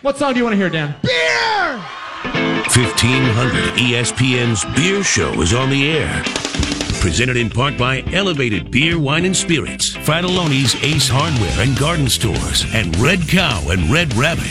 What 0.00 0.16
song 0.16 0.32
do 0.32 0.38
you 0.38 0.44
want 0.44 0.52
to 0.52 0.56
hear, 0.56 0.70
Dan? 0.70 0.94
Beer! 1.02 1.82
1500 2.70 3.74
ESPN's 3.74 4.64
Beer 4.76 5.02
Show 5.02 5.42
is 5.42 5.52
on 5.52 5.70
the 5.70 5.90
air. 5.90 6.22
Presented 7.00 7.36
in 7.36 7.50
part 7.50 7.76
by 7.76 8.02
Elevated 8.12 8.70
Beer, 8.70 8.96
Wine, 8.96 9.24
and 9.24 9.36
Spirits, 9.36 9.96
Frattallone's 9.96 10.76
Ace 10.84 11.08
Hardware 11.08 11.66
and 11.66 11.76
Garden 11.76 12.08
Stores, 12.08 12.64
and 12.72 12.96
Red 12.98 13.26
Cow 13.26 13.60
and 13.70 13.90
Red 13.90 14.14
Rabbit. 14.14 14.44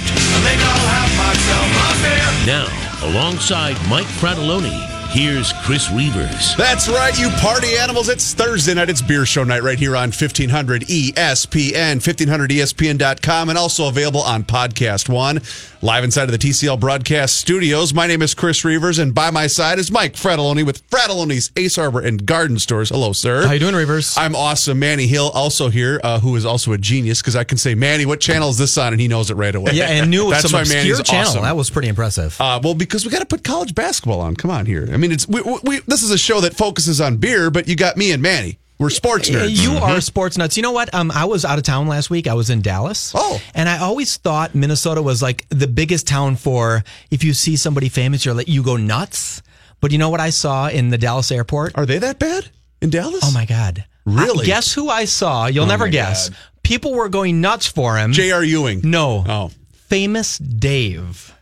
Now, 2.45 2.67
alongside 3.03 3.77
Mike 3.87 4.07
Frattallone, 4.19 4.96
here's 5.17 5.51
Chris 5.63 5.89
Reuvers. 5.91 6.55
That's 6.57 6.87
right, 6.87 7.17
you 7.17 7.29
party 7.41 7.75
animals. 7.75 8.07
It's 8.07 8.35
Thursday 8.35 8.75
night. 8.75 8.87
It's 8.89 9.01
beer 9.01 9.25
show 9.25 9.43
night 9.43 9.63
right 9.63 9.79
here 9.79 9.95
on 9.95 10.09
E 10.09 10.11
1500 10.11 10.83
ESPN, 10.83 11.97
1500ESPN.com, 11.99 13.49
and 13.49 13.57
also 13.57 13.87
available 13.87 14.21
on 14.21 14.43
Podcast 14.43 15.09
One. 15.09 15.41
Live 15.83 16.03
inside 16.03 16.23
of 16.23 16.31
the 16.31 16.39
TCL 16.39 16.79
broadcast 16.79 17.37
studios. 17.37 17.93
My 17.93 18.07
name 18.07 18.23
is 18.23 18.33
Chris 18.33 18.65
Reuvers, 18.65 18.97
and 18.97 19.13
by 19.13 19.29
my 19.29 19.45
side 19.45 19.77
is 19.77 19.91
Mike 19.91 20.13
Frattallone 20.13 20.65
with 20.65 20.87
Frattallone's 20.89 21.51
Ace 21.55 21.75
Hardware 21.75 22.03
and 22.03 22.25
Garden 22.25 22.57
Stores. 22.57 22.89
Hello, 22.89 23.13
sir. 23.13 23.45
How 23.45 23.53
you 23.53 23.59
doing, 23.59 23.75
Reuvers? 23.75 24.17
I'm 24.17 24.35
awesome. 24.35 24.79
Manny 24.79 25.05
Hill 25.05 25.29
also 25.35 25.69
here, 25.69 26.01
uh, 26.03 26.19
who 26.19 26.35
is 26.35 26.45
also 26.47 26.73
a 26.73 26.79
genius 26.79 27.21
because 27.21 27.35
I 27.35 27.43
can 27.43 27.59
say, 27.59 27.75
Manny, 27.75 28.07
what 28.07 28.19
channel 28.19 28.49
is 28.49 28.57
this 28.57 28.75
on? 28.79 28.91
And 28.91 28.99
he 28.99 29.07
knows 29.07 29.29
it 29.29 29.35
right 29.35 29.53
away. 29.53 29.73
yeah, 29.73 29.85
and 29.91 30.09
knew 30.09 30.31
That's 30.31 30.49
some 30.49 30.57
why 30.59 30.67
Manny's 30.67 30.99
channel. 31.03 31.27
awesome. 31.29 31.43
That 31.43 31.55
was 31.55 31.69
pretty 31.69 31.89
impressive. 31.89 32.35
Uh, 32.41 32.59
well, 32.63 32.73
because 32.73 33.05
we 33.05 33.11
got 33.11 33.19
to 33.19 33.27
put 33.27 33.43
college 33.43 33.75
basketball 33.75 34.19
on. 34.19 34.35
Come 34.35 34.49
on 34.49 34.65
here. 34.65 34.89
I 34.91 34.97
mean, 34.97 35.11
it's 35.11 35.27
we, 35.27 35.41
we, 35.63 35.79
this 35.81 36.01
is 36.01 36.09
a 36.09 36.17
show 36.17 36.41
that 36.41 36.55
focuses 36.55 36.99
on 36.99 37.17
beer, 37.17 37.51
but 37.51 37.67
you 37.67 37.75
got 37.75 37.97
me 37.97 38.11
and 38.11 38.21
Manny. 38.23 38.57
We're 38.79 38.89
sports 38.91 39.29
nerds. 39.29 39.61
You 39.61 39.71
are 39.77 39.99
sports 40.01 40.37
nuts. 40.37 40.55
You 40.55 40.61
know 40.63 40.71
what? 40.71 40.93
Um, 40.93 41.09
I 41.11 41.25
was 41.25 41.43
out 41.45 41.57
of 41.57 41.63
town 41.63 41.87
last 41.87 42.09
week. 42.11 42.27
I 42.27 42.35
was 42.35 42.49
in 42.51 42.61
Dallas. 42.61 43.11
Oh. 43.15 43.41
and 43.55 43.67
I 43.67 43.79
always 43.79 44.17
thought 44.17 44.53
Minnesota 44.53 45.01
was 45.01 45.21
like 45.21 45.47
the 45.49 45.65
biggest 45.67 46.07
town 46.07 46.35
for 46.35 46.83
if 47.09 47.23
you 47.23 47.33
see 47.33 47.55
somebody 47.55 47.89
famous, 47.89 48.23
you're 48.23 48.35
like 48.35 48.47
you 48.47 48.61
go 48.61 48.77
nuts. 48.77 49.41
But 49.81 49.91
you 49.91 49.97
know 49.97 50.09
what 50.09 50.19
I 50.19 50.29
saw 50.29 50.67
in 50.69 50.89
the 50.89 50.97
Dallas 50.97 51.31
airport? 51.31 51.75
Are 51.75 51.85
they 51.87 51.97
that 51.99 52.19
bad 52.19 52.49
in 52.81 52.89
Dallas? 52.91 53.21
Oh 53.23 53.31
my 53.31 53.45
god! 53.45 53.85
Really? 54.05 54.43
I- 54.43 54.47
guess 54.47 54.73
who 54.73 54.89
I 54.89 55.05
saw? 55.05 55.47
You'll 55.47 55.65
never 55.67 55.87
guess. 55.87 56.29
God. 56.29 56.37
People 56.63 56.93
were 56.93 57.09
going 57.09 57.41
nuts 57.41 57.65
for 57.65 57.95
him. 57.97 58.11
J.R. 58.11 58.43
Ewing. 58.43 58.81
no, 58.83 59.23
Oh. 59.27 59.51
famous 59.71 60.37
Dave. 60.37 61.33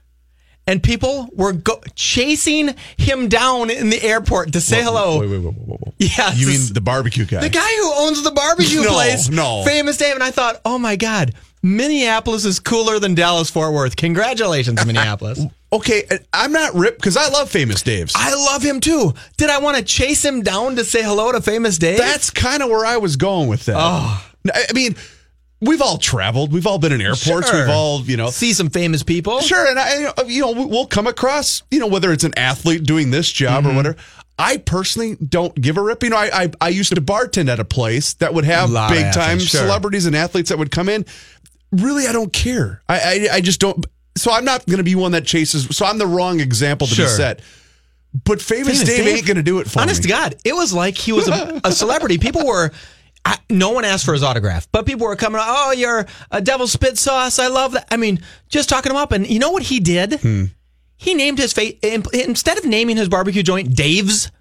And 0.67 0.81
people 0.81 1.30
were 1.33 1.53
go- 1.53 1.81
chasing 1.95 2.75
him 2.97 3.27
down 3.30 3.70
in 3.70 3.89
the 3.89 4.02
airport 4.03 4.53
to 4.53 4.61
say 4.61 4.81
hello. 4.83 5.20
Wait, 5.20 5.30
wait, 5.30 5.84
Yes. 5.97 6.38
You 6.39 6.47
mean 6.47 6.61
the 6.73 6.81
barbecue 6.81 7.25
guy? 7.25 7.41
The 7.41 7.49
guy 7.49 7.75
who 7.77 7.91
owns 7.95 8.21
the 8.23 8.31
barbecue 8.31 8.81
No, 8.81 8.91
place. 8.93 9.29
no. 9.29 9.63
Famous 9.65 9.97
Dave. 9.97 10.15
And 10.15 10.23
I 10.23 10.31
thought, 10.31 10.59
oh 10.65 10.77
my 10.77 10.95
God, 10.95 11.33
Minneapolis 11.63 12.45
is 12.45 12.59
cooler 12.59 12.99
than 12.99 13.15
Dallas 13.15 13.49
Fort 13.49 13.73
Worth. 13.73 13.95
Congratulations, 13.95 14.85
Minneapolis. 14.85 15.41
Okay, 15.73 16.03
I'm 16.31 16.52
not 16.52 16.73
ripped 16.75 16.99
because 16.99 17.17
I 17.17 17.27
love 17.29 17.49
Famous 17.49 17.81
Dave's. 17.81 18.13
I 18.15 18.33
love 18.33 18.61
him 18.63 18.79
too. 18.79 19.13
Did 19.37 19.49
I 19.49 19.59
want 19.59 19.77
to 19.77 19.83
chase 19.83 20.23
him 20.23 20.41
down 20.41 20.75
to 20.77 20.85
say 20.85 21.03
hello 21.03 21.31
to 21.31 21.41
Famous 21.41 21.77
Dave? 21.77 21.97
That's 21.97 22.30
kind 22.30 22.61
of 22.63 22.69
where 22.69 22.85
I 22.85 22.97
was 22.97 23.15
going 23.17 23.49
with 23.49 23.65
that. 23.65 23.75
Oh. 23.77 24.25
I 24.53 24.71
mean, 24.73 24.95
we've 25.59 25.81
all 25.81 25.97
traveled. 25.97 26.53
We've 26.53 26.67
all 26.67 26.77
been 26.77 26.91
in 26.93 27.02
airports. 27.02 27.49
Sure. 27.49 27.61
We've 27.65 27.69
all, 27.69 28.02
you 28.02 28.15
know, 28.15 28.30
See 28.30 28.53
some 28.53 28.69
famous 28.69 29.02
people. 29.03 29.41
Sure, 29.41 29.67
and 29.67 29.77
I, 29.80 30.23
you 30.27 30.41
know, 30.41 30.52
we'll 30.67 30.85
come 30.85 31.07
across, 31.07 31.63
you 31.71 31.80
know, 31.80 31.87
whether 31.87 32.11
it's 32.13 32.23
an 32.23 32.35
athlete 32.37 32.83
doing 32.83 33.09
this 33.11 33.30
job 33.31 33.63
Mm-hmm. 33.63 33.73
or 33.73 33.75
whatever. 33.75 33.97
I 34.38 34.58
personally 34.58 35.16
don't 35.16 35.55
give 35.59 35.78
a 35.78 35.81
rip. 35.81 36.03
You 36.03 36.09
know, 36.09 36.17
I, 36.17 36.30
I 36.44 36.52
I 36.61 36.69
used 36.69 36.94
to 36.94 37.02
bartend 37.02 37.47
at 37.50 37.59
a 37.59 37.66
place 37.66 38.16
that 38.16 38.33
would 38.33 38.45
have 38.45 38.69
big 38.89 39.14
time 39.14 39.39
sure. 39.39 39.61
celebrities 39.61 40.05
and 40.05 40.16
athletes 40.16 40.50
that 40.50 40.58
would 40.58 40.72
come 40.72 40.89
in. 40.89 41.05
Really, 41.72 42.08
I 42.08 42.11
don't 42.11 42.33
care. 42.33 42.81
I 42.89 43.00
I, 43.00 43.27
I 43.36 43.42
just 43.42 43.59
don't. 43.61 43.86
So 44.17 44.31
I'm 44.31 44.45
not 44.45 44.66
going 44.66 44.77
to 44.77 44.83
be 44.83 44.95
one 44.95 45.11
that 45.14 45.25
chases. 45.25 45.67
So 45.75 45.86
I'm 45.86 45.97
the 45.97 46.08
wrong 46.08 46.39
example 46.39 46.88
to 46.88 46.94
Sure. 46.94 47.05
be 47.05 47.09
set. 47.11 47.42
But 48.23 48.42
famous, 48.42 48.81
Famous 48.81 48.83
Dave, 48.88 49.03
Dave? 49.05 49.16
ain't 49.17 49.25
going 49.27 49.36
to 49.38 49.44
do 49.44 49.59
it 49.59 49.69
for 49.69 49.80
me. 49.80 49.83
Honest 49.83 50.02
me. 50.03 50.03
to 50.03 50.09
God, 50.09 50.36
it 50.45 50.53
was 50.53 50.73
like 50.73 50.98
he 50.98 51.11
was 51.11 51.27
a, 51.27 51.59
a 51.65 51.71
celebrity. 51.71 52.17
People 52.17 52.45
were. 52.45 52.71
I, 53.27 53.38
no 53.49 53.71
one 53.71 53.86
asked 53.86 54.05
for 54.05 54.14
his 54.14 54.21
autograph, 54.21 54.67
but 54.71 54.86
people 54.86 55.08
were 55.08 55.15
coming. 55.15 55.42
Oh, 55.43 55.71
you're 55.71 56.05
a 56.32 56.42
devil 56.42 56.67
spit 56.67 56.98
sauce. 56.98 57.39
I 57.39 57.48
love 57.48 57.71
that. 57.73 57.88
I 57.92 57.98
mean, 57.98 58.20
just 58.49 58.70
talking 58.70 58.92
him 58.92 58.98
up, 58.98 59.11
and 59.11 59.27
you 59.27 59.39
know 59.39 59.49
what 59.52 59.64
he 59.64 59.80
did? 59.80 60.20
Hmm. 60.21 60.45
He 60.98 61.14
named 61.14 61.38
his 61.38 61.54
face 61.54 61.78
instead 61.82 62.58
of 62.58 62.66
naming 62.66 62.98
his 62.98 63.10
barbecue 63.10 63.44
joint 63.44 63.76
Dave's. 63.76 64.32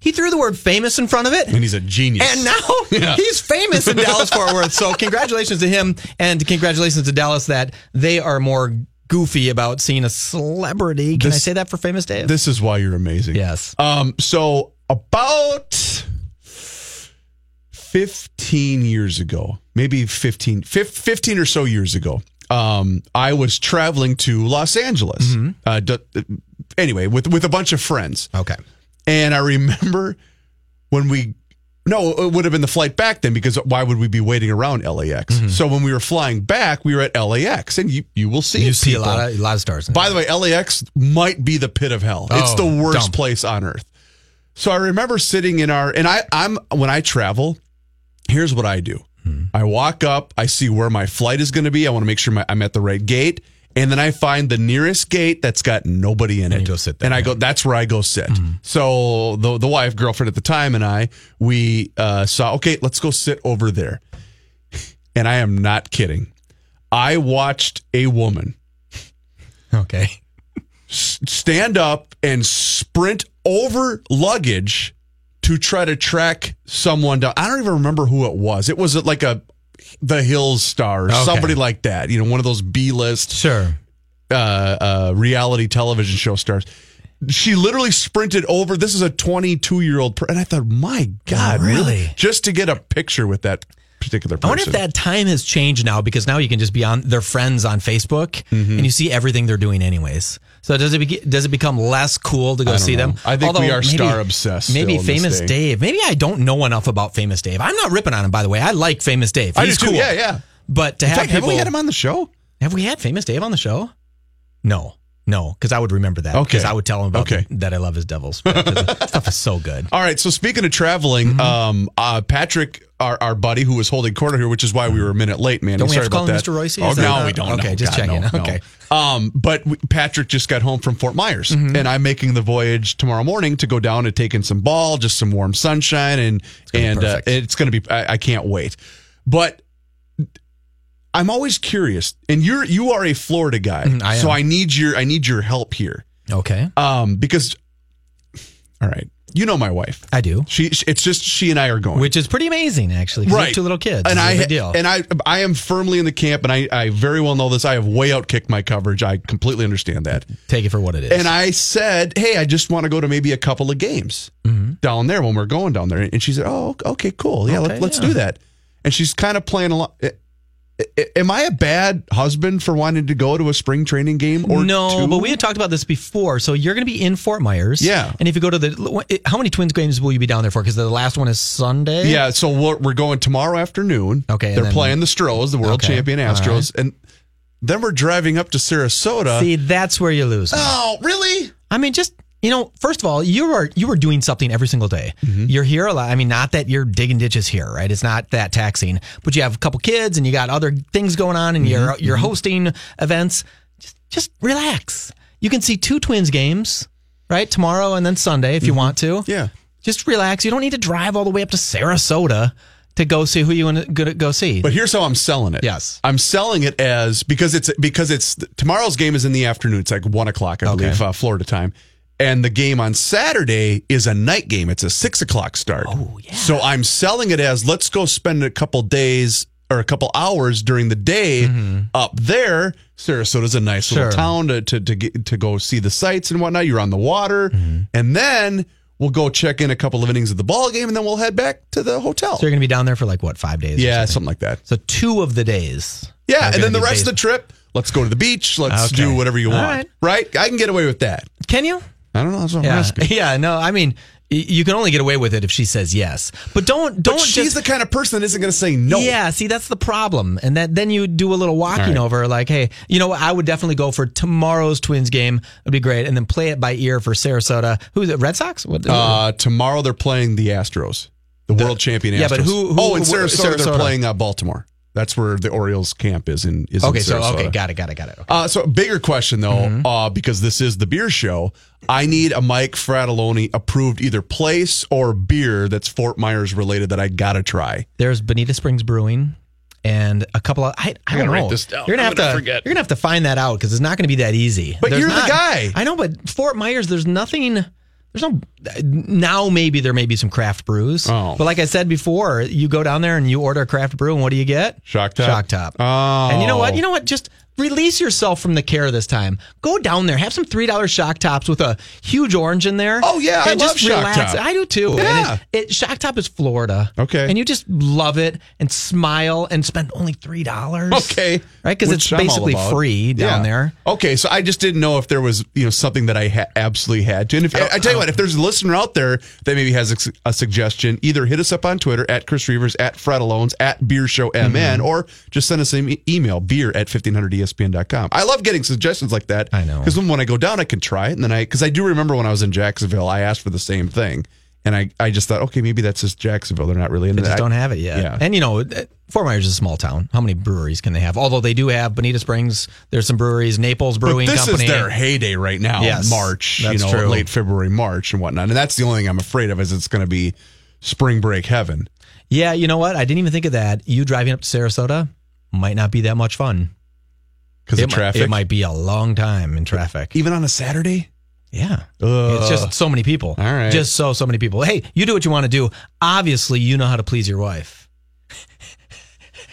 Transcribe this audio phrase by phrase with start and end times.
[0.00, 1.46] He threw the word famous in front of it.
[1.48, 2.26] And he's a genius.
[2.32, 2.56] And now
[2.90, 3.16] Yeah.
[3.16, 4.72] he's famous in Dallas Fort Worth.
[4.72, 8.74] So congratulations to him and congratulations to Dallas that they are more
[9.08, 11.18] goofy about seeing a celebrity.
[11.18, 12.28] Can I say that for famous Dave?
[12.28, 13.34] this is why you're amazing.
[13.36, 13.74] yes.
[13.78, 15.74] Um, so about
[17.70, 24.46] 15 years ago, maybe 15, 15 or so years ago, um, I was traveling to
[24.46, 25.34] Los Angeles.
[25.64, 25.98] Uh, d-
[26.76, 28.28] anyway, with, with a bunch of friends.
[28.34, 28.56] Okay.
[29.06, 30.16] And I remember
[30.90, 31.34] when we,
[31.86, 34.50] no, it would have been the flight back then because why would we be waiting
[34.50, 35.34] around LAX?
[35.56, 38.64] So when we were flying back, we were at LAX and you, you will see
[38.64, 39.88] You see a lot of a lot of stars.
[39.88, 42.28] By the way, LAX might be the pit of hell.
[42.30, 43.14] it's Oh, the worst dump.
[43.14, 43.84] place on earth.
[44.54, 47.56] So I remember sitting in our and I I'm when I travel,
[48.28, 49.02] here's what I do.
[49.22, 49.44] Hmm.
[49.52, 51.86] I walk up, I see where my flight is going to be.
[51.86, 53.42] I want to make sure my, I'm at the right gate,
[53.76, 56.60] and then I find the nearest gate that's got nobody in it.
[56.60, 58.30] you go sit there, And I go, that's where I go sit.
[58.62, 62.98] So the the wife, girlfriend at the time, and I, we uh, saw, okay, let's
[63.00, 64.00] go sit over there.
[65.14, 66.32] And I am not kidding.
[66.92, 68.54] I watched a woman
[69.72, 70.08] okay.
[70.86, 74.94] stand up and sprint over luggage
[75.50, 77.32] to try to track someone down.
[77.36, 78.68] I don't even remember who it was.
[78.68, 79.42] It was like a
[80.00, 81.24] the Hills star, or Okay.
[81.24, 82.08] somebody like that.
[82.10, 83.76] You know, one of those B list Sure.
[84.30, 86.64] uh, uh, reality television show stars.
[87.28, 88.76] She literally sprinted over.
[88.76, 92.12] This is a 22 year old, and I thought, my God, really?
[92.16, 93.66] Just to get a picture with that
[94.00, 94.48] particular I person.
[94.48, 97.20] wonder if that time has changed now because now you can just be on their
[97.20, 98.72] friends on Facebook Mm-hmm.
[98.72, 100.38] and you see everything they're doing anyways.
[100.62, 103.08] So does it be, does it become less cool to go see know.
[103.08, 103.14] them?
[103.24, 105.50] I think we are star obsessed Maybe still in this famous.
[105.50, 105.80] Dave.
[105.80, 107.60] Maybe I don't know enough about famous Dave.
[107.60, 108.60] I'm not ripping on him by the way.
[108.60, 109.56] I like famous Dave.
[109.56, 109.90] I He's do too.
[109.92, 109.98] cool.
[110.00, 110.40] Yeah, yeah.
[110.68, 112.30] But to In have fact, people have we had him on the show?
[112.60, 113.90] Have we had famous Dave on the show?
[114.62, 114.94] No.
[115.30, 116.34] No, because I would remember that.
[116.34, 116.44] Okay.
[116.44, 117.46] Because I would tell him about Okay.
[117.48, 118.36] the- that I love his Devils.
[118.38, 119.86] Stuff is so good.
[119.92, 120.18] All right.
[120.20, 121.40] So speaking of traveling, Mm-hmm.
[121.40, 125.00] um, uh, Patrick, our, our buddy who was holding corner here, which is why we
[125.02, 125.78] were a minute late, man.
[125.78, 126.42] Don't we Sorry have to call him that.
[126.44, 126.54] Mr.
[126.54, 126.78] Royce?
[126.78, 127.52] Oh, no, we don't.
[127.58, 128.20] Okay, No, just God, checking.
[128.20, 128.40] no, no.
[128.40, 128.60] Okay.
[128.90, 131.76] Um, but we, Patrick just got home from Fort Myers, Mm-hmm.
[131.76, 134.96] and I'm making the voyage tomorrow morning to go down and take in some ball,
[134.98, 136.42] just some warm sunshine, and
[136.72, 137.88] be and uh, it's going to be.
[137.90, 138.76] I, I can't wait.
[139.26, 139.62] But
[141.12, 144.30] I'm always curious, and you're you are a Florida guy, Mhm, I so.
[144.30, 146.70] I need your I need your help here Okay.
[146.76, 147.56] um, because
[148.82, 150.04] all right, You know my wife.
[150.12, 150.44] I do.
[150.48, 150.70] She.
[150.70, 152.00] she- It's just she and I are going.
[152.00, 153.26] Which is pretty amazing, actually.
[153.26, 154.02] have two little kids.
[154.10, 154.72] and I deal.
[154.74, 157.64] and I I am firmly in the camp, and I I very well know this.
[157.64, 159.02] I have way outkicked my coverage.
[159.04, 160.24] I completely understand that.
[160.48, 161.12] Take it for what it is.
[161.12, 164.30] And I said, hey, I just want to go to maybe a couple of games
[164.82, 165.98] down there when we're going down there.
[166.00, 167.48] And she said, oh, okay, cool.
[167.50, 168.06] Yeah, Okay, let, let's yeah.
[168.08, 168.38] do that.
[168.84, 169.92] And she's kind of playing along.
[171.16, 174.64] Am I a bad husband for wanting to go to a spring training game or
[174.64, 175.08] no, two?
[175.08, 176.38] but we had talked about this before.
[176.38, 177.82] So you're going to be in Fort Myers.
[177.82, 178.12] Yeah.
[178.18, 180.50] And if you go to the, how many Twins games will you be down there
[180.50, 180.62] for?
[180.62, 182.10] Because the last one is Sunday.
[182.10, 184.24] Yeah, so we're, we're going tomorrow afternoon.
[184.30, 186.74] Okay, They're playing the Stros, the world Okay, champion Astros.
[186.74, 186.92] And
[187.62, 189.40] then we're driving up to Sarasota.
[189.40, 190.52] See, that's where you lose.
[190.54, 191.50] oh, really?
[191.70, 194.66] I mean, just you know, first of all, you are you are doing something every
[194.68, 195.12] single day.
[195.24, 195.46] Mm-hmm.
[195.48, 196.10] You're here a lot.
[196.10, 197.90] I mean, not that you're digging ditches here, right?
[197.90, 201.16] It's not that taxing, but you have a couple kids and you got other things
[201.16, 202.04] going on, and you're Mm-hmm.
[202.04, 203.44] you're hosting events.
[203.78, 205.12] Just just relax.
[205.40, 206.88] You can see two Twins games,
[207.28, 207.50] right?
[207.50, 209.16] Tomorrow and then Sunday if you want to.
[209.16, 209.30] Mm-hmm.
[209.30, 209.48] Yeah.
[209.82, 210.44] Just relax.
[210.44, 212.52] You don't need to drive all the way up to Sarasota
[212.96, 214.60] to go see who you want to go see.
[214.60, 215.62] But here's how I'm selling it.
[215.64, 216.00] Yes.
[216.04, 219.80] I'm selling it as because it's because it's tomorrow's game is in the afternoon.
[219.80, 220.76] It's like one o'clock, I Okay.
[220.84, 221.72] believe, uh, Florida time.
[222.20, 224.68] And the game on Saturday is a night game.
[224.70, 225.86] It's a six o'clock start.
[225.88, 226.34] Oh yeah.
[226.34, 230.62] So I'm selling it as let's go spend a couple days or a couple hours
[230.62, 231.48] during the day
[231.94, 232.74] up there.
[232.96, 234.16] Sarasota's a nice little Mm-hmm.
[234.16, 236.66] Town to to to, get, to go see the sights and whatnot.
[236.66, 237.82] You're on the water, Mm-hmm.
[237.94, 238.66] and then
[238.98, 241.16] we'll go check in a couple of innings of the ball game, and then we'll
[241.16, 242.36] head back to the hotel.
[242.36, 243.78] so you're going to be down there for like what five days?
[243.78, 244.12] or yeah, something?
[244.12, 244.66] something like that.
[244.66, 246.12] So two of the days.
[246.28, 248.58] Yeah, and then the rest of the trip, let's go to the beach.
[248.58, 248.96] Let's Okay.
[248.96, 249.88] do whatever you All want.
[250.02, 250.28] Right.
[250.36, 251.24] I can get away with that.
[251.48, 251.82] Can you?
[252.14, 252.40] I don't know.
[252.40, 253.06] That's what I'm Yeah, asking.
[253.10, 253.36] yeah.
[253.36, 253.94] No, I mean,
[254.30, 256.30] you can only get away with it if she says yes.
[256.54, 257.56] But don't don't But she's just.
[257.56, 258.98] the kind of person that isn't going to say no.
[258.98, 261.96] Yeah, see, that's the problem, and that then you do a little walking right.
[261.96, 263.20] over, like, hey, you know, what?
[263.20, 265.40] I would definitely go for tomorrow's Twins game.
[265.64, 267.82] It'd be great, and then play it by ear for Sarasota.
[267.94, 268.18] Who's it?
[268.20, 268.64] Red Sox?
[268.64, 268.86] What?
[268.86, 271.08] Uh, tomorrow they're playing the Astros,
[271.48, 272.20] the, world champion Astros.
[272.20, 274.64] yeah, but who- who- oh, in wh- Sarasota, they're playing uh, Baltimore.
[275.00, 276.66] That's where the Orioles camp is in.
[276.70, 278.18] Is okay, in so okay, got it, got it, got it.
[278.18, 278.24] Okay.
[278.28, 279.86] Uh, so bigger question though, Mm-hmm.
[279.86, 281.52] uh, because this is the beer show.
[281.88, 287.00] I need a Mike Frattallone approved either place or beer that's Fort Myers related that
[287.00, 287.86] I gotta try.
[287.96, 289.34] There's Bonita Springs Brewing.
[289.82, 291.48] And a couple of I, I gotta don't write know.
[291.48, 291.86] this down.
[291.86, 292.62] You're gonna I'm have gonna to forget.
[292.66, 294.76] you're gonna have to find that out because it's not gonna be that easy.
[294.78, 295.70] But There's you're the guy.
[295.74, 297.64] I know, but Fort Myers, there's nothing.
[298.12, 298.40] There's no
[298.82, 299.48] now.
[299.50, 301.08] Maybe there may be some craft brews.
[301.08, 301.36] Oh.
[301.38, 304.14] But like I said before, you go down there and you order a craft brew,
[304.14, 304.80] and what do you get?
[304.82, 305.26] Shock top?
[305.26, 305.76] Shock top.
[305.78, 306.30] Oh.
[306.32, 306.74] And you know what?
[306.74, 307.04] You know what?
[307.04, 307.30] Just
[307.60, 309.38] release yourself from the care this time.
[309.62, 313.00] Go down there, have some three dollar shock tops with a huge orange in there.
[313.02, 314.32] Oh, yeah, I love just Shock relax.
[314.34, 314.44] Top.
[314.44, 314.94] I do too.
[314.96, 315.38] Yeah.
[315.52, 316.90] It, it, shock top is Florida.
[316.98, 317.28] Okay.
[317.28, 320.92] And you just love it and smile and spend only three dollars.
[321.12, 321.40] Okay.
[321.64, 321.78] Right?
[321.78, 323.42] Because it's I'm basically free down Yeah.
[323.42, 323.72] there.
[323.86, 326.46] Okay, so I just didn't know if there was you know something that I ha-
[326.56, 327.36] absolutely had to.
[327.36, 329.92] And if, I tell you what, if there's a listener out there that maybe has
[330.06, 333.86] a, a suggestion, either hit us up on Twitter at Chris Reuvers at Frattallones at
[333.86, 334.84] Beer Show MN, Mm-hmm.
[334.84, 336.88] or just send us an email beer at
[337.54, 338.08] 1500espn.com.
[338.12, 339.48] I love getting suggestions like that.
[339.52, 339.78] I know.
[339.80, 341.70] because when, when I go down, I can try it, and then I because I
[341.70, 344.26] do remember when I was in Jacksonville, I asked for the same thing.
[344.62, 346.66] And I, I just thought, okay, maybe that's just Jacksonville.
[346.66, 348.02] They're not really into They just don't have it yet.
[348.02, 348.18] Yeah.
[348.20, 348.62] And you know,
[349.08, 350.10] Fort Myers is a small town.
[350.12, 351.16] How many breweries can they have?
[351.16, 352.68] Although they do have Bonita Springs.
[352.90, 354.66] There's some breweries, Naples But Brewing this Company.
[354.66, 355.80] is their heyday right now.
[355.80, 357.08] Yes, March, that's you know, true.
[357.08, 358.48] late February, March, and whatnot.
[358.48, 360.34] And that's the only thing I'm afraid of is it's going to be
[360.80, 361.88] spring break heaven.
[362.28, 362.96] yeah, you know what?
[362.96, 363.88] I didn't even think of that.
[363.88, 365.08] You driving up to Sarasota
[365.52, 366.68] might not be that much fun.
[367.70, 368.22] Because It of might- traffic.
[368.22, 370.16] it might be a long time in traffic.
[370.16, 371.08] even on a Saturday.
[371.52, 371.82] Yeah.
[372.02, 372.38] Ugh.
[372.40, 373.34] It's just so many people.
[373.38, 373.70] All right.
[373.72, 374.62] Just so, so many people.
[374.62, 375.70] Hey, you do what you want to do.
[376.02, 377.79] Obviously, you know how to please your wife.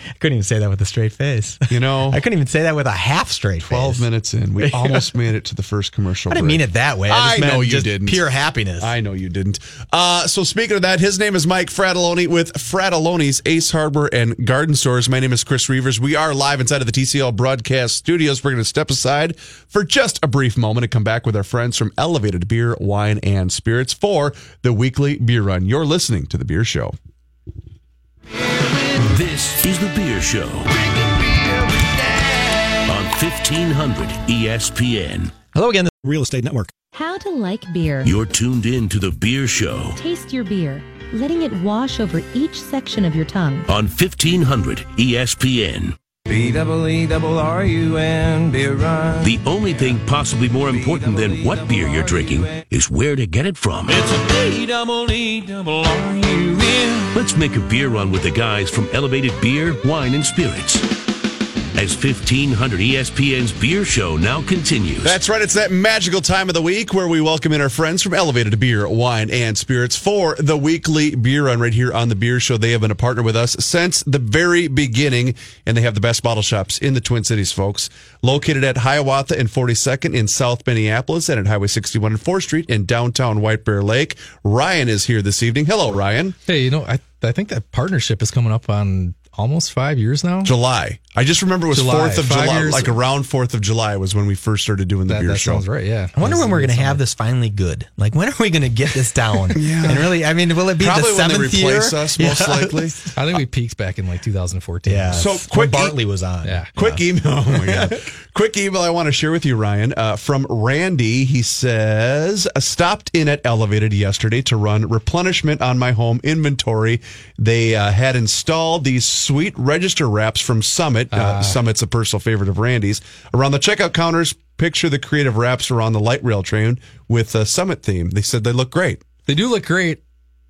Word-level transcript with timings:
I 0.10 0.14
couldn't 0.20 0.38
even 0.38 0.44
say 0.44 0.60
that 0.60 0.70
with 0.70 0.82
a 0.82 0.86
straight 0.86 1.12
face. 1.12 1.58
You 1.70 1.80
know, 1.80 2.10
I 2.14 2.20
couldn't 2.20 2.38
even 2.38 2.48
say 2.48 2.64
that 2.64 2.76
with 2.76 2.88
a 2.88 2.92
half 2.92 3.30
straight 3.32 3.62
face. 3.62 3.70
twelve 3.70 4.02
minutes 4.02 4.34
in, 4.34 4.54
we 4.54 4.72
almost 4.74 5.16
made 5.16 5.36
it 5.36 5.46
to 5.46 5.56
the 5.56 5.64
first 5.64 5.92
commercial. 5.92 6.32
I 6.32 6.36
didn't 6.36 6.46
break. 6.46 6.60
mean 6.60 6.62
it 6.62 6.74
that 6.74 6.98
way. 6.98 7.10
I, 7.10 7.36
I 7.36 7.38
know 7.40 7.62
you 7.62 7.72
just 7.72 7.86
didn't. 7.86 8.08
Pure 8.08 8.30
happiness. 8.30 8.84
I 8.84 9.02
know 9.02 9.14
you 9.14 9.30
didn't. 9.30 9.60
Uh, 9.92 10.28
so 10.28 10.44
speaking 10.44 10.76
of 10.76 10.82
that, 10.84 11.00
his 11.00 11.20
name 11.20 11.36
is 11.36 11.46
Mike 11.48 11.70
Frattallone 11.70 12.28
with 12.28 12.54
Frattallone's 12.54 13.42
Ace 13.46 13.72
Hardware 13.72 14.10
and 14.14 14.46
Garden 14.46 14.76
Stores. 14.76 15.10
My 15.10 15.20
name 15.20 15.34
is 15.34 15.44
Chris 15.44 15.70
Reuvers. 15.70 16.00
We 16.00 16.16
are 16.16 16.34
live 16.34 16.60
inside 16.60 16.82
of 16.82 16.88
the 16.88 16.94
TCL 16.94 17.36
broadcast 17.36 17.96
studios. 17.96 18.44
We're 18.44 18.52
going 18.52 18.62
to 18.62 18.66
step 18.66 18.90
aside 18.90 19.38
for 19.40 19.84
just 19.84 20.24
a 20.24 20.28
brief 20.28 20.58
moment 20.58 20.84
and 20.84 20.92
come 20.92 21.04
back 21.04 21.26
with 21.26 21.36
our 21.36 21.44
friends 21.44 21.78
from 21.78 21.92
Elevated 21.98 22.48
Beer, 22.48 22.76
Wine, 22.80 23.20
and 23.24 23.52
Spirits 23.52 23.94
for 23.94 24.34
the 24.62 24.74
weekly 24.74 25.18
beer 25.18 25.44
run. 25.44 25.66
You're 25.66 25.86
listening 25.86 26.26
to 26.28 26.38
the 26.38 26.46
Beer 26.46 26.64
Show. 26.64 26.92
This 29.18 29.66
is 29.66 29.80
The 29.80 29.88
Beer 29.96 30.22
Show 30.22 30.46
on 32.88 33.04
1500 33.20 34.08
ESPN. 34.30 35.32
Hello 35.56 35.70
again. 35.70 35.86
The 35.86 35.92
Real 36.04 36.22
Estate 36.22 36.44
Network. 36.44 36.70
How 36.94 37.18
to 37.18 37.30
like 37.32 37.64
beer. 37.74 38.04
You're 38.06 38.28
tuned 38.28 38.68
in 38.68 38.88
to 38.90 39.00
The 39.00 39.10
Beer 39.10 39.48
Show 39.48 39.92
Taste 39.96 40.32
your 40.34 40.44
beer, 40.44 40.84
letting 41.14 41.42
it 41.42 41.52
wash 41.64 42.00
over 42.00 42.22
each 42.36 42.62
section 42.62 43.06
of 43.06 43.16
your 43.16 43.26
tongue. 43.26 43.60
on 43.70 43.88
1500 43.88 44.80
ESPN. 44.98 45.98
B 46.28 46.52
double 46.52 46.88
E 46.88 47.08
double 47.08 47.40
R 47.40 47.64
U 47.64 47.98
N 47.98 48.52
beer 48.52 48.74
run. 48.74 49.24
The 49.24 49.40
only 49.46 49.74
thing 49.74 50.00
possibly 50.06 50.50
more 50.50 50.70
important 50.70 51.16
than 51.16 51.44
what 51.44 51.68
beer 51.68 51.88
you're 51.88 52.04
drinking 52.04 52.46
is 52.70 52.90
where 52.90 53.16
to 53.16 53.26
get 53.26 53.46
it 53.46 53.58
from. 53.58 53.88
It's 53.90 54.12
a 54.12 54.50
B 54.50 54.66
double 54.66 55.10
E 55.12 55.42
double 55.42 55.86
R 55.86 56.16
U 56.16 56.58
N. 56.60 57.16
Let's 57.16 57.38
make 57.38 57.56
a 57.56 57.62
beer 57.62 57.90
run 57.90 58.12
with 58.12 58.24
the 58.24 58.32
guys 58.32 58.70
from 58.70 58.88
Elevated 58.94 59.34
Beer, 59.42 59.76
Wine, 59.86 60.14
and 60.14 60.26
Spirits. 60.26 60.97
As 61.78 61.94
1500 61.94 62.80
ESPN's 62.80 63.52
Beer 63.52 63.86
Show 63.86 64.18
now 64.18 64.42
continues. 64.42 65.04
That's 65.04 65.30
right. 65.30 65.44
It's 65.44 65.54
that 65.54 65.70
magical 65.70 66.22
time 66.22 66.50
of 66.50 66.56
the 66.56 66.62
week 66.62 66.92
where 66.92 67.08
we 67.08 67.22
welcome 67.22 67.54
in 67.54 67.62
our 67.62 67.70
friends 67.70 68.02
from 68.02 68.16
Elevated 68.16 68.60
Beer, 68.60 68.90
Wine, 68.90 69.30
and 69.30 69.56
Spirits 69.56 69.96
for 69.96 70.36
the 70.40 70.58
weekly 70.58 71.14
beer 71.14 71.46
run 71.46 71.60
right 71.60 71.74
here 71.74 71.94
on 71.94 72.10
the 72.10 72.16
Beer 72.16 72.40
Show. 72.40 72.58
They 72.58 72.72
have 72.72 72.82
been 72.82 72.90
a 72.90 72.96
partner 72.96 73.22
with 73.22 73.36
us 73.36 73.52
since 73.60 74.02
the 74.04 74.18
very 74.18 74.68
beginning, 74.68 75.36
and 75.68 75.78
they 75.78 75.82
have 75.82 75.94
the 75.94 76.02
best 76.02 76.24
bottle 76.24 76.42
shops 76.42 76.80
in 76.80 76.96
the 76.96 77.02
Twin 77.02 77.24
Cities, 77.24 77.52
folks. 77.52 77.92
Located 78.24 78.64
at 78.64 78.78
Hiawatha 78.78 79.38
and 79.38 79.48
42nd 79.48 80.16
in 80.16 80.28
South 80.28 80.66
Minneapolis 80.66 81.30
and 81.30 81.40
at 81.40 81.46
Highway 81.46 81.68
61 81.68 82.14
and 82.14 82.20
4th 82.20 82.42
Street 82.42 82.68
in 82.72 82.86
downtown 82.86 83.40
White 83.40 83.64
Bear 83.64 83.84
Lake. 83.84 84.16
Ryan 84.44 84.90
is 84.90 85.06
here 85.06 85.22
this 85.22 85.44
evening. 85.44 85.68
Hello, 85.68 85.92
Ryan. 85.92 86.34
Hey, 86.48 86.64
you 86.64 86.72
know, 86.72 86.86
I 86.86 87.00
I 87.24 87.32
think 87.32 87.50
that 87.50 87.72
partnership 87.72 88.22
is 88.22 88.30
coming 88.30 88.52
up 88.52 88.70
on 88.70 89.16
almost 89.38 89.72
five 89.72 89.98
years 90.00 90.24
now. 90.24 90.42
July. 90.42 91.00
I 91.16 91.24
just 91.24 91.42
remember 91.42 91.66
it 91.66 91.70
was 91.70 91.80
July. 91.80 92.10
4th 92.10 92.20
of 92.20 92.26
Five 92.26 92.44
July, 92.46 92.60
years. 92.60 92.74
like 92.74 92.88
around 92.88 93.24
4th 93.24 93.54
of 93.56 93.62
July 93.62 93.98
was 93.98 94.14
when 94.14 94.28
we 94.28 94.36
first 94.36 94.64
started 94.64 94.88
doing 94.88 95.08
the 95.08 95.16
that 95.16 95.22
beer 95.22 95.30
that 95.30 95.38
show. 95.40 95.54
sounds 95.54 95.68
right. 95.68 95.84
Yeah. 95.84 96.10
I 96.16 96.20
wonder 96.22 96.38
when 96.38 96.52
we're 96.52 96.60
going 96.60 96.70
to 96.70 96.76
have 96.76 97.00
this 97.00 97.16
finally 97.16 97.50
good. 97.50 97.88
Like, 97.98 98.14
when 98.14 98.28
are 98.30 98.36
we 98.40 98.52
going 98.52 98.62
to 98.62 98.70
get 98.70 98.92
this 98.92 99.12
down? 99.14 99.50
yeah. 99.58 99.90
And 99.90 99.98
really, 99.98 100.24
I 100.26 100.34
mean, 100.34 100.56
will 100.56 100.70
it 100.70 100.78
be 100.78 100.86
Probably 100.86 101.12
the 101.12 101.18
when 101.18 101.30
they 101.30 101.36
replace 101.38 101.92
year? 101.92 102.02
us, 102.02 102.20
most 102.20 102.42
Yeah. 102.48 102.54
likely. 102.54 102.84
I 103.18 103.26
think 103.26 103.38
we 103.38 103.46
peaked 103.48 103.78
back 103.78 103.98
in 103.98 104.08
like 104.08 104.22
2014. 104.22 104.94
Yeah. 104.94 105.12
So, 105.12 105.32
when 105.32 105.40
quick 105.50 105.70
e- 105.70 105.72
Bartley 105.72 106.06
was 106.06 106.22
on. 106.22 106.46
Yeah. 106.46 106.66
Quick 106.76 107.02
email. 107.02 107.22
Oh 107.26 107.44
my 107.58 107.66
god. 107.66 108.00
Quick 108.36 108.56
email 108.56 108.84
I 108.84 108.92
want 108.92 109.08
to 109.08 109.12
share 109.12 109.32
with 109.32 109.48
you, 109.48 109.56
Ryan, 109.56 109.96
uh, 109.98 110.16
from 110.16 110.46
Randy. 110.48 111.26
He 111.26 111.42
says, 111.42 112.48
"I 112.56 112.60
stopped 112.60 113.10
in 113.12 113.28
at 113.28 113.42
Elevated 113.44 113.94
yesterday 113.94 114.44
to 114.44 114.56
run 114.56 114.88
replenishment 114.88 115.60
on 115.64 115.80
my 115.80 115.92
home 115.92 116.20
inventory. 116.24 117.02
They 117.40 117.76
uh, 117.76 117.92
had 117.92 118.16
installed 118.16 118.84
these 118.84 119.06
sweet 119.28 119.54
register 119.58 120.10
wraps 120.10 120.40
from 120.40 120.62
Summit. 120.62 121.14
Uh, 121.14 121.42
Summit's 121.42 121.82
a 121.82 121.88
personal 121.88 122.22
favorite 122.22 122.48
of 122.50 122.60
Randy's. 122.60 123.02
Around 123.34 123.52
the 123.52 123.60
checkout 123.60 123.94
counters, 123.94 124.34
picture 124.56 124.88
the 124.90 125.00
creative 125.00 125.36
wraps 125.36 125.70
around 125.70 125.94
the 125.94 126.00
light 126.00 126.24
rail 126.24 126.44
train 126.44 126.80
with 127.10 127.36
a 127.36 127.46
Summit 127.46 127.84
theme. 127.84 128.12
They 128.12 128.22
said 128.22 128.44
they 128.44 128.54
look 128.54 128.72
great. 128.72 129.04
They 129.26 129.36
do 129.36 129.50
look 129.50 129.66
great. 129.66 130.04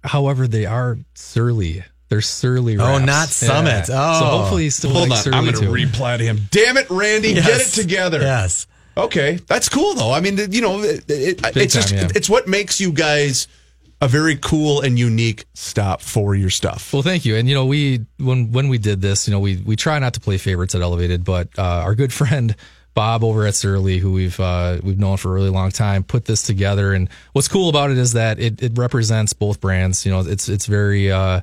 However, 0.04 0.48
they 0.48 0.68
are 0.68 1.00
surly. 1.16 1.84
They're 2.10 2.22
surly. 2.22 2.78
Oh, 2.78 3.00
not 3.00 3.30
Summit. 3.30 3.90
Oh. 3.92 4.20
So 4.20 4.26
hopefully 4.26 4.66
you 4.66 4.70
still 4.70 4.92
Hold 4.92 5.10
like 5.10 5.18
on, 5.18 5.24
surly 5.24 5.38
I'm 5.38 5.44
going 5.46 5.56
to 5.56 5.62
too. 5.62 5.72
reply 5.72 6.18
to 6.18 6.24
him. 6.24 6.42
Damn 6.52 6.78
it, 6.78 6.90
Randy, 6.90 7.34
get 7.34 7.62
it 7.62 7.72
together. 7.74 8.22
Yes. 8.22 8.68
Okay, 8.96 9.40
that's 9.48 9.70
cool 9.70 9.94
though. 9.94 10.12
I 10.12 10.22
mean, 10.22 10.38
you 10.52 10.62
know, 10.62 10.80
it, 10.82 11.04
it, 11.10 11.40
it's 11.56 11.74
just 11.74 11.92
yeah. 11.92 12.08
it's 12.16 12.30
what 12.30 12.48
makes 12.48 12.80
you 12.80 12.92
guys 12.92 13.48
a 14.02 14.08
very 14.08 14.36
cool 14.36 14.82
and 14.82 14.98
unique 15.00 15.46
stop 15.54 16.02
for 16.02 16.36
your 16.36 16.50
stuff. 16.50 16.94
Well, 16.94 17.02
thank 17.02 17.26
you. 17.26 17.36
And 17.36 17.50
you 17.50 17.56
know, 17.56 17.66
we 17.66 18.06
when 18.20 18.52
when 18.52 18.68
we 18.68 18.78
did 18.78 19.02
this, 19.02 19.28
you 19.28 19.34
know, 19.34 19.40
we 19.40 19.58
we 19.58 19.76
try 19.76 19.98
not 20.00 20.14
to 20.14 20.20
play 20.20 20.38
favorites 20.38 20.76
at 20.76 20.82
Elevated, 20.82 21.24
but 21.24 21.50
uh, 21.58 21.62
our 21.62 21.96
good 21.96 22.14
friend 22.22 22.56
Bob 22.94 23.24
over 23.24 23.46
at 23.46 23.54
Surly, 23.54 24.00
who 24.00 24.12
we've 24.12 24.40
uh, 24.40 24.80
we've 24.84 24.98
known 24.98 25.18
for 25.18 25.30
a 25.30 25.34
really 25.34 25.50
long 25.50 25.72
time, 25.72 26.04
put 26.04 26.26
this 26.26 26.42
together. 26.42 26.94
And 26.94 27.10
what's 27.34 27.48
cool 27.48 27.70
about 27.70 27.92
it 27.92 27.98
is 27.98 28.14
that 28.14 28.40
it, 28.40 28.62
it 28.62 28.78
represents 28.78 29.34
both 29.34 29.62
brands. 29.62 30.06
You 30.06 30.12
know, 30.12 30.22
it's 30.22 30.50
it's 30.50 30.66
very 30.66 31.12
uh, 31.12 31.42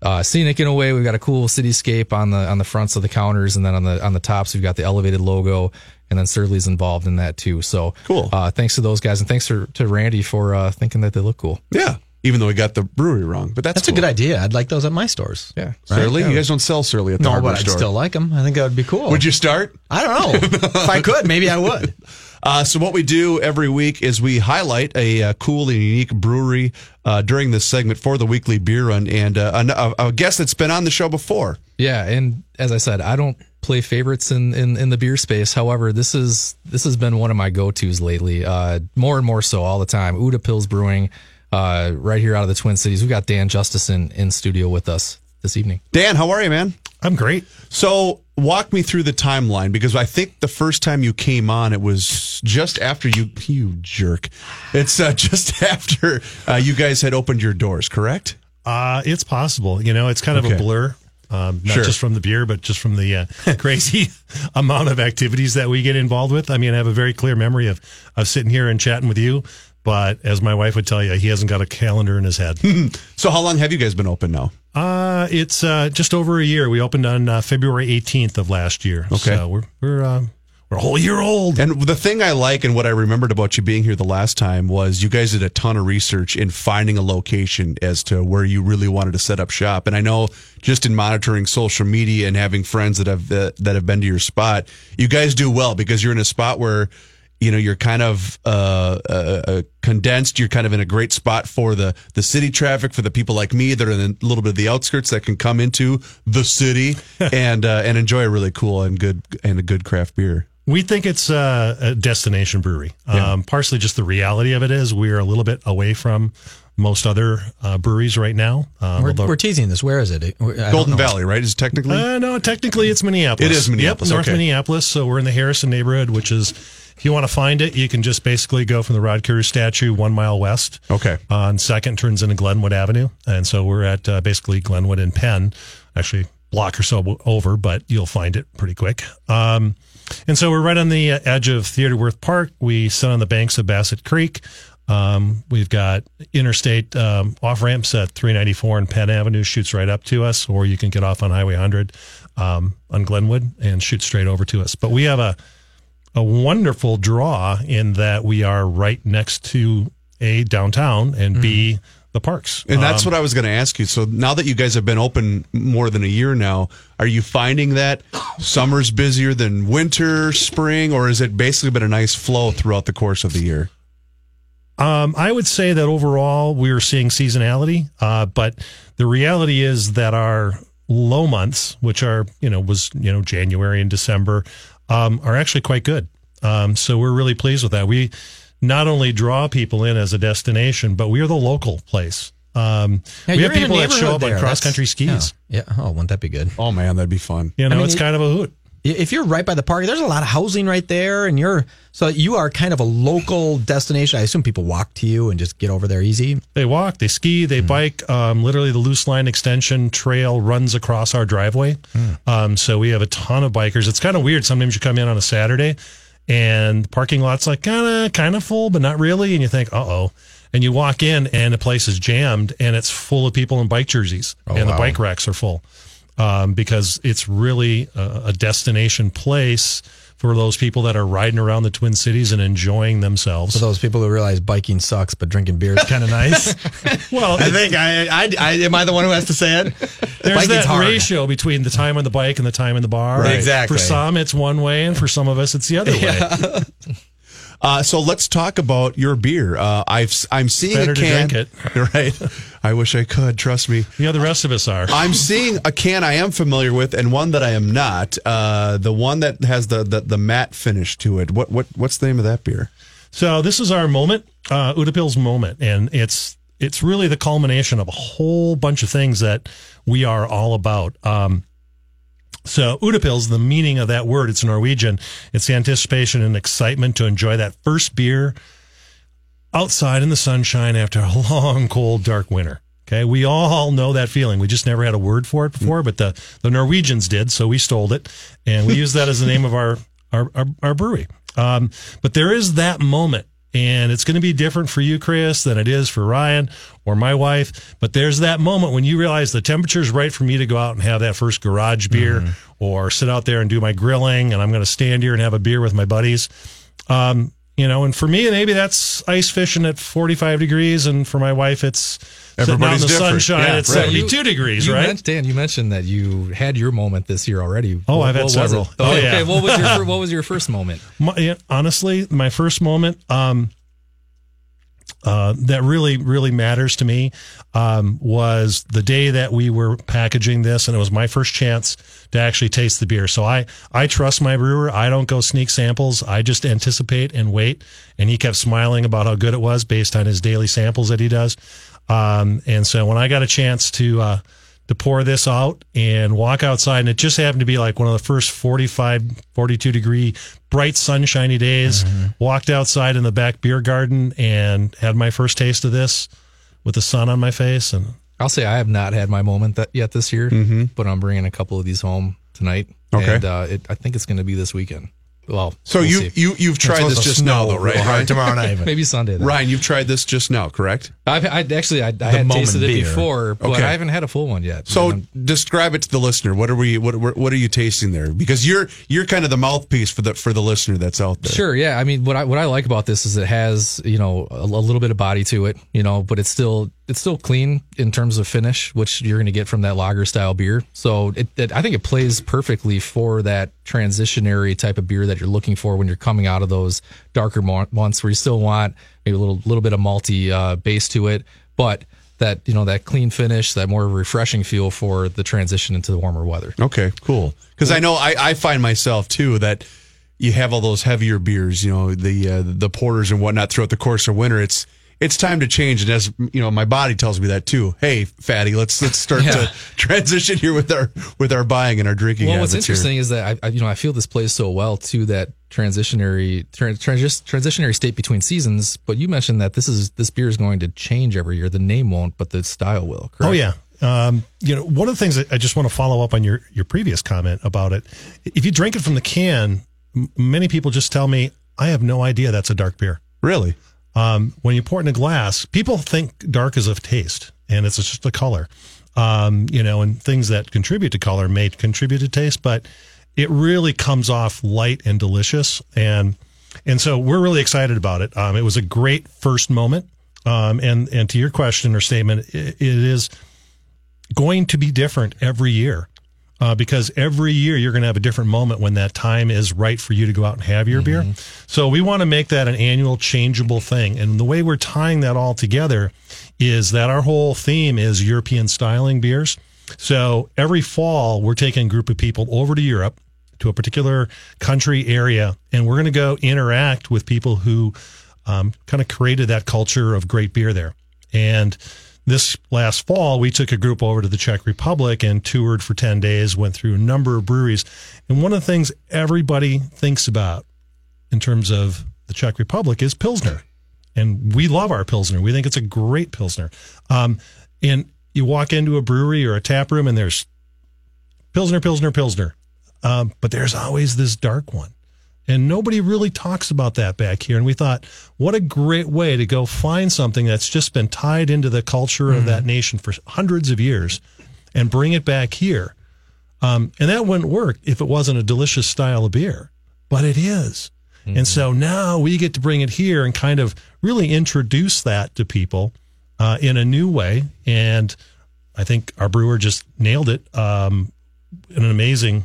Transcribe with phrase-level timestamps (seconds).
[0.00, 0.92] uh, scenic in a way.
[0.92, 3.74] We've got a cool cityscape on the on the fronts of the counters, and then
[3.74, 5.72] on the on the tops we've got the Elevated logo.
[6.10, 7.62] And then Surly's involved in that too.
[7.62, 8.28] So Cool.
[8.32, 11.20] Uh, thanks to those guys, and thanks to, to Randy for uh, thinking that they
[11.20, 11.60] look cool.
[11.72, 14.40] Yeah, even though we got the brewery wrong, but that's That's a good idea.
[14.40, 15.52] I'd like those at my stores.
[15.56, 15.72] Yeah.
[15.84, 16.30] Surly, Right?
[16.30, 17.30] you guys don't sell Surly at the store.
[17.30, 17.76] No, hardware but I'd store.
[17.78, 18.32] still like them.
[18.32, 19.10] I think that would be cool.
[19.10, 19.74] Would you start?
[19.90, 20.38] I don't know.
[20.80, 21.94] if I could, maybe I would.
[22.46, 26.12] Uh, so what we do every week is we highlight a uh, cool and unique
[26.14, 26.74] brewery
[27.06, 30.52] uh, during this segment for the weekly beer run, and uh, a, a guest that's
[30.52, 31.56] been on the show before.
[31.78, 35.54] Yeah, and as I said, I don't play favorites in, in, in the beer space.
[35.54, 38.44] However, this is this has been one of my go tos lately.
[38.44, 40.16] Uh, more and more so all the time.
[40.16, 41.10] Utepils Brewing,
[41.52, 43.00] uh, right here out of the Twin Cities.
[43.02, 45.80] We've got Dan Justesen in studio with us this evening.
[45.92, 46.74] Dan, how are you, man?
[47.02, 47.44] I'm great.
[47.68, 51.72] So walk me through the timeline because I think the first time you came on,
[51.72, 54.28] it was just after you, you jerk.
[54.72, 58.36] It's uh, just after uh, you guys had opened your doors, correct?
[58.64, 59.82] Uh, it's possible.
[59.82, 60.54] You know, it's kind of Okay.
[60.54, 60.94] a blur.
[61.30, 61.84] Um, not Sure.
[61.84, 63.26] just from the beer, but just from the uh,
[63.58, 64.08] crazy
[64.54, 66.50] amount of activities that we get involved with.
[66.50, 67.80] I mean, I have a very clear memory of
[68.16, 69.42] of sitting here and chatting with you.
[69.82, 72.58] But as my wife would tell you, he hasn't got a calendar in his head.
[73.16, 74.50] So how long have you guys been open now?
[74.74, 76.68] uh, it's uh, just over a year.
[76.68, 79.06] We opened on uh, February 18th of last year.
[79.12, 79.36] Okay.
[79.36, 80.22] so we're we're uh,
[80.74, 81.60] we're a whole year old.
[81.60, 84.36] And the thing I like and what I remembered about you being here the last
[84.36, 88.24] time was you guys did a ton of research in finding a location as to
[88.24, 89.86] where you really wanted to set up shop.
[89.86, 90.26] And I know
[90.60, 94.06] just in monitoring social media and having friends that have uh, that have been to
[94.06, 94.66] your spot,
[94.98, 96.88] you guys do well because you're in a spot where
[97.38, 100.40] you know you're kind of uh, uh, uh, condensed.
[100.40, 103.36] You're kind of in a great spot for the the city traffic for the people
[103.36, 106.00] like me that are in a little bit of the outskirts that can come into
[106.26, 106.96] the city
[107.32, 110.48] and uh, and enjoy a really cool and good and a good craft beer.
[110.66, 112.92] We think it's uh, a destination brewery.
[113.06, 116.32] Um, partially just the reality of it is we're a little bit away from
[116.76, 118.66] most other uh, breweries right now.
[118.80, 119.82] Um, We're, although- we're teasing this.
[119.82, 120.36] Where is it?
[120.40, 120.96] I Golden.
[120.96, 121.42] Valley, right?
[121.42, 121.96] Is it technically?
[121.96, 123.50] Uh, no, technically it's Minneapolis.
[123.50, 124.32] It is Minneapolis, Yep, North okay.
[124.32, 124.86] Minneapolis.
[124.86, 126.50] So we're in the Harrison neighborhood, which is,
[126.96, 129.42] if you want to find it, you can just basically go from the Rod Carew
[129.42, 130.80] statue one mile west.
[130.90, 131.18] Okay.
[131.30, 135.52] On second turns into Glenwood Avenue, and so we're at uh, basically Glenwood and Penn,
[135.94, 139.02] actually block or so over, but you'll find it pretty quick.
[139.28, 139.76] Um,
[140.26, 142.50] and so we're right on the uh, edge of Theodore Wirth Park.
[142.60, 144.40] We sit on the banks of Bassett Creek.
[144.86, 150.04] Um, we've got interstate um, off ramps at 394 and Penn Avenue shoots right up
[150.04, 151.92] to us, or you can get off on Highway 100
[152.36, 154.74] um, on Glenwood and shoot straight over to us.
[154.74, 155.36] But we have a
[156.14, 161.78] a wonderful draw in that we are right next to a downtown and b
[162.14, 162.64] the parks.
[162.68, 163.84] And that's Um, what I was going to ask you.
[163.86, 166.68] So now that you guys have been open more than a year now,
[166.98, 168.02] are you finding that
[168.38, 172.92] summer's busier than winter, spring, or has it basically been a nice flow throughout the
[172.92, 173.68] course of the year?
[174.78, 178.58] Um, I would say that overall we're seeing seasonality, uh, but
[178.96, 180.54] the reality is that our
[180.88, 184.44] low months, which are you know was you know January and December,
[184.88, 186.06] um, are actually quite good.
[186.42, 187.86] Um, so we're really pleased with that.
[187.88, 188.10] We
[188.66, 192.32] not only draw people in as a destination, but we are the local place.
[192.54, 195.34] Um, Yeah, we have people that show neighborhood up on cross country skis.
[195.48, 195.62] Yeah.
[195.68, 195.74] yeah.
[195.78, 196.50] Oh, wouldn't that be good?
[196.58, 197.52] Oh man, that'd be fun.
[197.56, 198.52] You know, I mean, it's you- kind of a hoot.
[198.84, 201.64] if you're right by the park, there's a lot of housing right there, and you're
[201.90, 204.20] so you are kind of a local destination.
[204.20, 206.40] I assume people walk to you and just get over there easy.
[206.52, 208.08] They walk, they ski, they bike.
[208.10, 211.76] Um, literally, the Luce Line extension trail runs across our driveway.
[212.26, 213.88] Um, so we have a ton of bikers.
[213.88, 214.44] It's kind of weird.
[214.44, 215.76] Sometimes you come in on a Saturday,
[216.28, 219.34] and the parking lot's like kind of kind of full, but not really.
[219.34, 220.12] And you think, uh oh.
[220.52, 223.66] And you walk in, and the place is jammed, and it's full of people in
[223.66, 225.64] bike jerseys, and the bike racks are full
[226.16, 229.82] um, because it's really a, a destination place
[230.24, 233.52] for those people that are riding around the Twin Cities and enjoying themselves.
[233.52, 236.54] For those people who realize biking sucks, but drinking beer is kind of nice.
[237.12, 239.74] well, I think I, I, I am I the one who has to say it.
[240.22, 240.86] There's Biking's that hard.
[240.86, 243.20] ratio between the time on the bike and the time in the bar.
[243.20, 243.36] Right.
[243.36, 243.76] Exactly.
[243.76, 246.94] For some, it's one way, and for some of us, it's the other way.
[247.60, 249.56] Uh, so let's talk about your beer.
[249.56, 251.28] Uh, I've I'm seeing Better a to can.
[251.28, 251.48] drink
[251.94, 252.20] Right.
[252.62, 253.38] I wish I could.
[253.38, 253.84] Trust me.
[253.98, 254.86] Yeah, the rest of us are.
[254.90, 258.16] I'm seeing a can I am familiar with and one that I am not.
[258.24, 261.30] Uh, the one that has the, the the matte finish to it.
[261.30, 262.70] What what what's the name of that beer?
[263.10, 267.88] So this is our moment, uh, Utepils' moment, and it's it's really the culmination of
[267.88, 269.48] a whole bunch of things that
[269.86, 270.96] we are all about.
[271.04, 271.44] Um,
[272.44, 274.98] so Utepils, the meaning of that word, it's Norwegian.
[275.32, 278.34] It's anticipation and excitement to enjoy that first beer
[279.52, 282.60] outside in the sunshine after a long, cold, dark winter.
[282.86, 284.38] Okay, we all know that feeling.
[284.38, 287.48] We just never had a word for it before, but the, the Norwegians did, so
[287.48, 288.10] we stole it
[288.44, 289.78] and we use that as the name of our
[290.12, 291.06] our, our, our brewery.
[291.36, 291.70] Um,
[292.02, 295.56] but there is that moment, and it's going to be different for you, Chris, than
[295.58, 296.50] it is for Ryan
[296.84, 297.76] or my wife.
[297.78, 300.56] But there's that moment when you realize the temperature is right for me to go
[300.56, 304.32] out and have that first garage beer or sit out there and do my grilling,
[304.32, 306.28] and I'm going to stand here and have a beer with my buddies.
[306.88, 311.18] Um, you know, and for me, maybe that's ice fishing at 45 degrees, and for
[311.18, 311.98] my wife, it's
[312.36, 313.22] sitting out in the different.
[313.22, 313.66] sunshine Yeah, at right.
[313.66, 315.02] 72 degrees, You right?
[315.04, 317.80] Dan, you mentioned that you had your moment this year already.
[317.86, 318.68] Oh, What- I've had several.
[318.80, 319.08] Oh, Okay, yeah.
[319.20, 320.82] okay, what was your what was your first moment?
[320.98, 323.50] my, honestly, my first moment um,
[325.04, 327.12] uh, that really, really matters to me
[327.52, 331.76] um, was the day that we were packaging this, and it was my first chance
[332.10, 333.06] to actually taste the beer.
[333.06, 334.70] So I, I trust my brewer.
[334.70, 336.02] I don't go sneak samples.
[336.02, 337.62] I just anticipate and wait.
[337.98, 341.00] And he kept smiling about how good it was based on his daily samples that
[341.00, 341.36] he does.
[341.88, 344.18] Um, and so when I got a chance to uh,
[344.68, 347.86] to pour this out and walk outside, and it just happened to be like one
[347.88, 349.02] of the first 45,
[349.34, 350.14] 42 degree
[350.50, 351.84] bright sunshiny days.
[352.18, 356.08] Walked outside in the back beer garden and had my first taste of this
[356.64, 357.72] with the sun on my face.
[357.74, 357.86] And
[358.18, 360.30] I'll say I have not had my moment that yet this year,
[360.74, 362.68] but I'm bringing a couple of these home tonight.
[362.94, 363.16] Okay.
[363.16, 364.88] and uh, it, I think it's going to be this weekend.
[365.28, 366.20] Well, So we'll you see.
[366.20, 367.74] you you've tried this just now though, right?
[367.74, 368.06] real Ryan?
[368.06, 368.58] tomorrow night.
[368.64, 369.16] maybe Sunday.
[369.16, 369.26] Then.
[369.26, 370.92] Ryan, you've tried this just now, correct?
[371.06, 373.62] I've I, actually I, I had moment tasted it before, but Okay.
[373.62, 374.66] I haven't had a full one yet.
[374.68, 376.34] So describe it to the listener.
[376.34, 376.78] What are we?
[376.78, 378.12] What what what are you tasting there?
[378.12, 381.32] Because you're you're kind of the mouthpiece for the for the listener that's out there.
[381.32, 381.78] Sure, yeah.
[381.78, 384.36] I mean, what I what I like about this is it has you know a,
[384.40, 387.62] a little bit of body to it, you know, but it's still it's still clean
[387.78, 390.62] in terms of finish, which you're going to get from that lager style beer.
[390.72, 395.18] So it, it I think it plays perfectly for that transitionary type of beer that
[395.18, 398.74] you're looking for when you're coming out of those darker months where you still want
[399.04, 401.24] maybe a little little bit of malty uh, base to it,
[401.56, 401.84] but
[402.18, 405.98] that you know that clean finish, that more refreshing feel for the transition into the
[405.98, 406.54] warmer weather.
[406.60, 407.34] Okay, cool.
[407.50, 409.66] Because I know I, I find myself too that
[410.18, 413.70] you have all those heavier beers, you know, the uh, the porters and whatnot throughout
[413.70, 414.40] the course of winter.
[414.40, 414.66] It's
[415.00, 417.74] it's time to change, and as you know, my body tells me that too.
[417.80, 421.94] Hey, fatty, let's let's start to transition here with our with our buying and our
[421.94, 422.28] drinking.
[422.28, 422.74] Well, what's habits here.
[422.74, 425.30] interesting is that I, I, you know, I feel this plays so well to that
[425.50, 428.76] transitionary tran- transis- transitionary state between seasons.
[428.76, 431.48] But you mentioned that this is this beer is going to change every year.
[431.48, 433.10] The name won't, but the style will.
[433.12, 433.28] Correct?
[433.28, 433.52] Oh yeah.
[433.80, 436.24] Um, you know, one of the things that I just want to follow up on
[436.24, 437.84] your your previous comment about it.
[438.24, 439.62] If you drink it from the can,
[439.94, 443.54] m- many people just tell me, "I have no idea that's a dark beer." Really?
[443.94, 447.64] Um, when you pour it in a glass, people think dark is of taste, and
[447.64, 448.48] it's just a color.
[448.96, 452.66] Um, you know, and things that contribute to color may contribute to taste, but
[453.16, 455.62] it really comes off light and delicious.
[455.74, 456.16] And
[456.64, 458.16] and so we're really excited about it.
[458.16, 459.88] Um, it was a great first moment.
[460.26, 463.10] Um, and and to your question or statement, it, it is
[464.14, 465.88] going to be different every year.
[466.44, 469.54] Uh, because every year you're going to have a different moment when that time is
[469.54, 471.02] right for you to go out and have your beer.
[471.46, 473.98] So we want to make that an annual changeable thing.
[473.98, 475.90] And the way we're tying that all together
[476.38, 479.38] is that our whole theme is European styling beers.
[479.78, 483.00] So every fall we're taking a group of people over to Europe
[483.38, 487.72] to a particular country area, and we're going to go interact with people who
[488.26, 490.74] um, kind of created that culture of great beer there.
[491.10, 491.56] And
[492.06, 495.74] this last fall, we took a group over to the Czech Republic and toured for
[495.74, 497.64] 10 days, went through a number of breweries.
[498.08, 500.44] And one of the things everybody thinks about
[501.10, 503.42] in terms of the Czech Republic is Pilsner.
[503.96, 505.20] And we love our Pilsner.
[505.20, 506.50] We think it's a great Pilsner.
[506.90, 507.18] Um,
[507.62, 510.26] and you walk into a brewery or a tap room and there's
[511.32, 512.34] Pilsner, Pilsner, Pilsner.
[512.82, 514.73] Um, but there's always this dark one.
[515.26, 517.36] And nobody really talks about that back here.
[517.36, 517.86] And we thought,
[518.18, 522.12] what a great way to go find something that's just been tied into the culture
[522.12, 524.00] of that nation for hundreds of years
[524.54, 525.74] and bring it back here.
[526.42, 529.50] Um, and that wouldn't work if it wasn't a delicious style of beer,
[529.88, 530.70] but it is.
[531.06, 535.14] And so now we get to bring it here and kind of really introduce that
[535.16, 535.72] to people
[536.18, 537.24] uh, in a new way.
[537.44, 537.94] And
[538.56, 540.22] I think our brewer just nailed it.
[540.34, 540.92] Um,
[541.54, 542.24] an amazing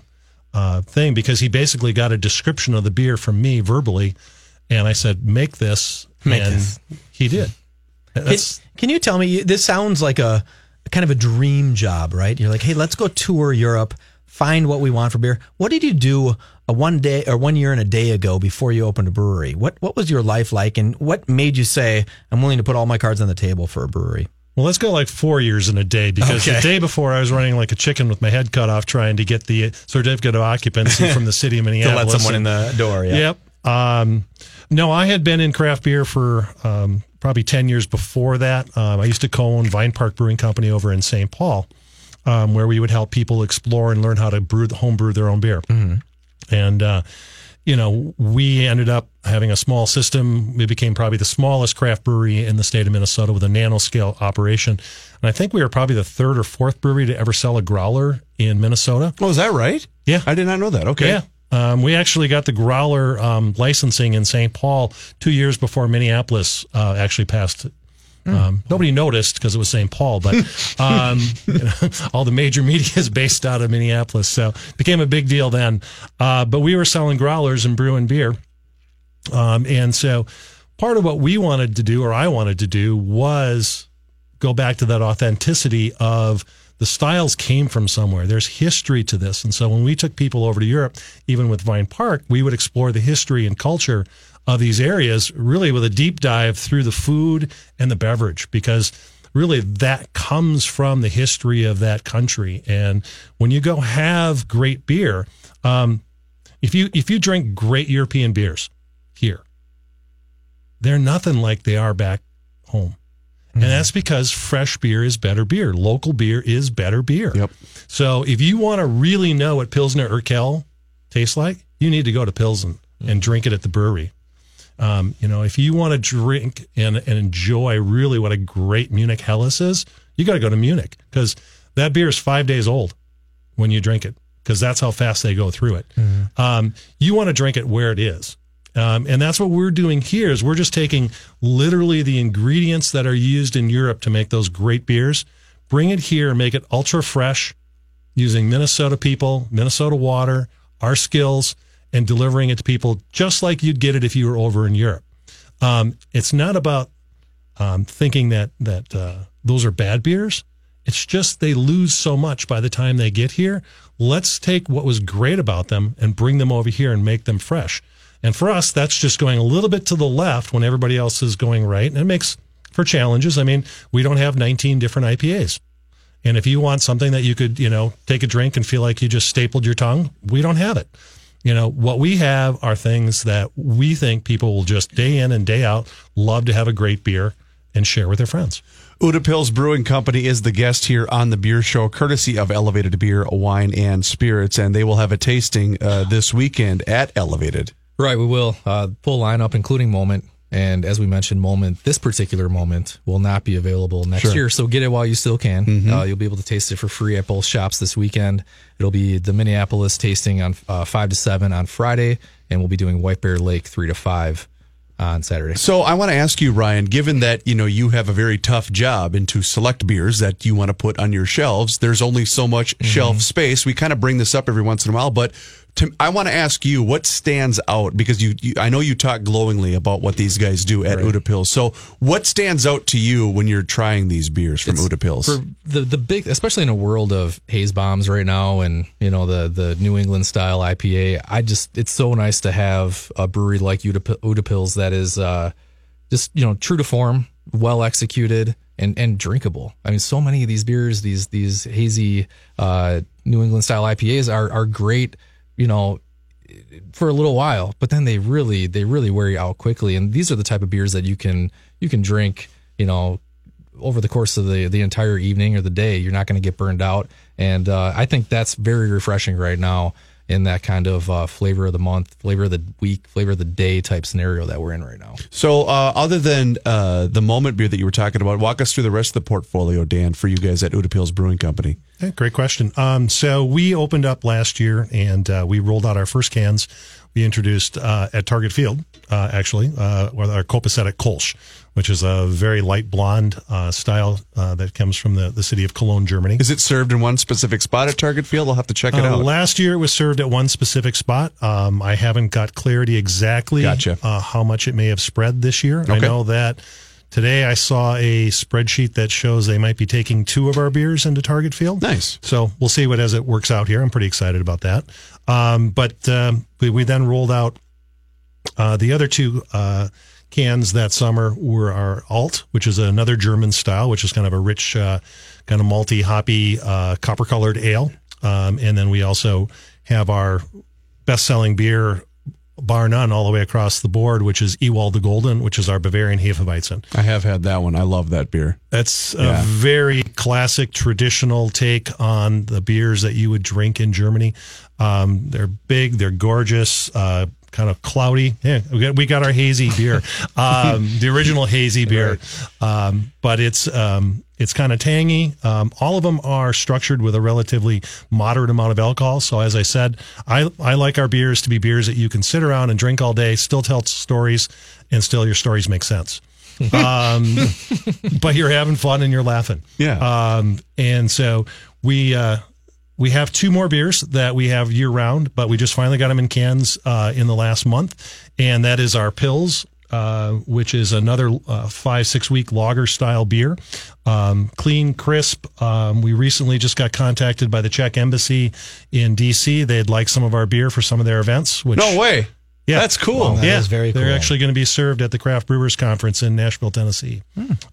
[0.53, 4.15] uh, thing because he basically got a description of the beer from me verbally,
[4.69, 6.79] and I said, "Make this," Make and this.
[7.11, 7.51] he did.
[8.13, 8.27] Can,
[8.77, 9.43] can you tell me?
[9.43, 10.43] This sounds like a,
[10.85, 12.39] a kind of a dream job, right?
[12.39, 13.93] You're like, hey, let's go tour Europe,
[14.25, 15.39] find what we want for beer.
[15.57, 16.35] What did you do
[16.67, 19.53] a one day or one year and a day ago before you opened a brewery?
[19.53, 22.75] What what was your life like, and what made you say, I'm willing to put
[22.75, 24.27] all my cards on the table for a brewery?
[24.55, 24.65] Well.
[24.65, 26.55] Let's go like four years in a day because Okay.
[26.57, 29.17] the day before I was running like a chicken with my head cut off, trying
[29.17, 31.99] to get the certificate of occupancy from the city of Minneapolis.
[32.05, 33.15] To let someone in And- the door, yeah.
[33.17, 33.37] Yep.
[33.65, 34.25] Um,
[34.69, 38.75] no, I had been in craft beer for um, probably 10 years before that.
[38.77, 41.29] Um, I used to co own Vine Park Brewing Company over in St.
[41.31, 41.67] Paul,
[42.25, 45.27] um, where we would help people explore and learn how to brew, home brew their
[45.29, 45.61] own beer.
[46.51, 47.01] And, uh,
[47.65, 50.55] you know, we ended up having a small system.
[50.55, 54.19] We became probably the smallest craft brewery in the state of Minnesota with a nanoscale
[54.21, 54.79] operation.
[55.21, 57.61] And I think we were probably the third or fourth brewery to ever sell a
[57.61, 59.13] growler in Minnesota.
[59.21, 59.85] Oh, is that right?
[60.05, 60.21] Yeah.
[60.25, 60.87] I did not know that.
[60.87, 61.09] Okay.
[61.09, 61.21] Yeah.
[61.51, 64.53] Um, we actually got the growler um, licensing in St.
[64.53, 67.65] Paul two years before Minneapolis uh, actually passed.
[68.33, 68.37] It.
[68.37, 69.89] Um, nobody noticed because it was St.
[69.89, 70.35] Paul, but
[70.79, 71.71] um, you know,
[72.13, 75.49] all the major media is based out of Minneapolis, so it became a big deal
[75.49, 75.81] then.
[76.19, 78.35] Uh, but we were selling growlers and brewing beer,
[79.31, 80.25] um, and so
[80.77, 83.87] part of what we wanted to do, or I wanted to do, was
[84.39, 86.45] go back to that authenticity of
[86.79, 88.25] the styles came from somewhere.
[88.25, 89.43] There's history to this.
[89.43, 90.95] And so when we took people over to Europe,
[91.27, 94.05] even with Vine Park, we would explore the history and culture
[94.53, 98.91] of these areas really with a deep dive through the food and the beverage because
[99.33, 102.63] really that comes from the history of that country.
[102.67, 103.05] And
[103.37, 105.27] when you go have great beer,
[105.63, 106.01] um,
[106.61, 108.69] if you if you drink great European beers
[109.15, 109.43] here,
[110.81, 112.21] they're nothing like they are back
[112.67, 112.95] home.
[113.53, 115.73] And that's because fresh beer is better beer.
[115.73, 117.33] Local beer is better beer.
[117.35, 117.51] Yep.
[117.87, 120.63] So if you want to really know what Pilsner Urquell
[121.09, 124.13] tastes like, you need to go to Pilsen and drink it at the brewery.
[124.79, 128.91] Um, you know, if you want to drink and, and enjoy really what a great
[128.91, 131.35] Munich Helles is, you got to go to Munich because
[131.75, 132.93] that beer is five days old
[133.55, 135.85] when you drink it because that's how fast they go through it.
[136.37, 138.37] Um, you want to drink it where it is.
[138.75, 141.11] Um, and that's what we're doing here is we're just taking
[141.41, 145.25] literally the ingredients that are used in Europe to make those great beers,
[145.67, 147.53] bring it here, make it ultra fresh
[148.15, 150.47] using Minnesota people, Minnesota water,
[150.81, 151.55] our skills,
[151.91, 154.75] and delivering it to people just like you'd get it if you were over in
[154.75, 155.03] Europe.
[155.61, 156.89] Um, it's not about
[157.57, 160.43] um, thinking that that uh, those are bad beers.
[160.85, 163.61] It's just they lose so much by the time they get here.
[163.97, 167.37] Let's take what was great about them and bring them over here and make them
[167.37, 167.83] fresh.
[168.23, 171.21] And for us, that's just going a little bit to the left when everybody else
[171.21, 171.89] is going right.
[171.89, 172.37] And it makes
[172.71, 173.37] for challenges.
[173.37, 175.59] I mean, we don't have 19 different IPAs.
[176.23, 178.81] And if you want something that you could, you know, take a drink and feel
[178.81, 180.87] like you just stapled your tongue, we don't have it.
[181.43, 185.31] You know, what we have are things that we think people will just day in
[185.31, 187.33] and day out love to have a great beer
[187.73, 188.61] and share with their friends.
[189.01, 193.25] Utepils Brewing Company is the guest here on the Beer Show, courtesy of Elevated Beer,
[193.31, 197.71] Wine, and Spirits, and they will have a tasting uh, this weekend at Elevated.
[197.97, 198.57] Right, we will.
[198.65, 200.25] Uh, full lineup, including Moment.
[200.51, 204.33] And as we mentioned, Moment, this particular Moment will not be available next Sure.
[204.33, 204.49] year.
[204.49, 205.87] So get it while you still can.
[205.91, 208.43] Uh, you'll be able to taste it for free at both shops this weekend.
[208.79, 212.17] It'll be the Minneapolis tasting on uh, 5 to 7 on Friday,
[212.49, 214.47] and we'll be doing White Bear Lake 3 to 5
[214.97, 215.53] on Saturday.
[215.55, 218.37] So I want to ask you, Ryan, given that you know you have a very
[218.37, 222.01] tough job and to select beers that you want to put on your shelves, there's
[222.01, 223.65] only so much shelf space.
[223.65, 225.31] We kind of bring this up every once in a while, but
[225.79, 228.95] to, I want to ask you what stands out because you, you I know you
[228.95, 231.47] talk glowingly about what these guys do at Utepils.
[231.47, 235.25] So what stands out to you when you're trying these beers from Utepils?
[235.25, 239.09] for the the big, especially in a world of haze bombs right now, and you
[239.09, 241.21] know the the New England style IPA.
[241.27, 245.51] I just it's so nice to have a brewery like Uda, Utepils that is uh,
[246.09, 249.73] just you know true to form, well executed, and and drinkable.
[249.85, 254.31] I mean, so many of these beers, these these hazy uh, New England style IPAs
[254.31, 255.15] are are great.
[255.59, 255.99] You know,
[256.93, 259.95] for a little while, but then they really they really wear you out quickly.
[259.95, 263.19] And these are the type of beers that you can you can drink, you know,
[263.79, 265.97] over the course of the the entire evening or the day.
[265.97, 269.59] You're not going to get burned out, and uh, I think that's very refreshing right
[269.59, 269.93] now
[270.27, 273.39] in that kind of uh, flavor of the month, flavor of the week, flavor of
[273.39, 275.15] the day type scenario that we're in right now.
[275.31, 278.71] So, uh, other than uh, the moment beer that you were talking about, walk us
[278.71, 281.77] through the rest of the portfolio, Dan, for you guys at Utepils Brewing Company.
[282.01, 282.71] Yeah, great question.
[282.77, 286.67] Um, so we opened up last year and uh, we rolled out our first cans.
[287.13, 291.35] We introduced uh, at Target Field, uh, actually, uh, with our Copacetic Kolsch,
[291.73, 295.65] which is a very light blonde uh, style uh, that comes from the, the city
[295.65, 296.37] of Cologne, Germany.
[296.39, 298.47] Is it served in one specific spot at Target Field?
[298.47, 299.19] I'll have to check it out.
[299.19, 301.33] last year it was served at one specific spot.
[301.41, 303.97] Um, I haven't got clarity exactly Gotcha.
[304.03, 305.83] uh, how much it may have spread this year.
[305.89, 306.61] I know that
[307.09, 311.05] today I saw a spreadsheet that shows they might be taking two of our beers
[311.05, 311.81] into Target Field.
[311.81, 312.19] Nice.
[312.21, 313.81] So we'll see what as it works out here.
[313.81, 314.85] I'm pretty excited about that.
[315.27, 317.57] Um, but um, we, we then rolled out
[318.57, 319.89] uh, the other two uh,
[320.29, 324.33] cans that summer were our Alt, which is another German style, which is kind of
[324.33, 324.99] a rich, uh,
[325.45, 327.91] kind of malty, hoppy, uh, copper colored ale.
[328.21, 329.47] Um, and then we also
[329.83, 330.41] have our
[331.05, 332.03] best selling beer,
[332.61, 335.69] bar none, all the way across the board, which is Ewald the Golden, which is
[335.69, 336.83] our Bavarian Hefeweizen.
[336.95, 337.75] I have had that one.
[337.75, 338.57] I love that beer.
[338.69, 339.41] That's Yeah.
[339.41, 344.33] a very classic, traditional take on the beers that you would drink in Germany.
[344.79, 348.35] Um, they're big, they're gorgeous, uh, kind of cloudy.
[348.43, 350.01] Yeah, we got, we got our hazy beer,
[350.37, 352.19] um, the original hazy beer,
[352.61, 355.33] um, but it's um, it's kind of tangy.
[355.43, 359.19] Um, all of them are structured with a relatively moderate amount of alcohol.
[359.19, 362.23] So as I said, I I like our beers to be beers that you can
[362.23, 364.47] sit around and drink all day, still tell stories,
[364.89, 366.21] and still your stories make sense.
[366.73, 367.35] um,
[368.21, 369.61] but you're having fun and you're laughing.
[369.77, 369.97] Yeah.
[370.37, 371.45] Um, and so
[371.83, 372.37] we uh,
[372.97, 376.09] we have two more beers that we have year round, but we just finally got
[376.09, 379.65] them in cans uh, in the last month, and that is our Pills.
[379.91, 383.57] Uh, which is another uh, five six week lager style beer,
[384.05, 385.47] um, clean, crisp.
[385.61, 388.51] Um, we recently just got contacted by the Czech embassy
[388.91, 389.65] in DC.
[389.65, 391.65] They'd like some of our beer for some of their events.
[391.65, 392.27] Which No way.
[392.67, 393.33] yeah, That's cool.
[393.35, 394.13] That yeah, is very They're cool.
[394.13, 397.23] actually going to be served at the Craft Brewers Conference in Nashville, Tennessee.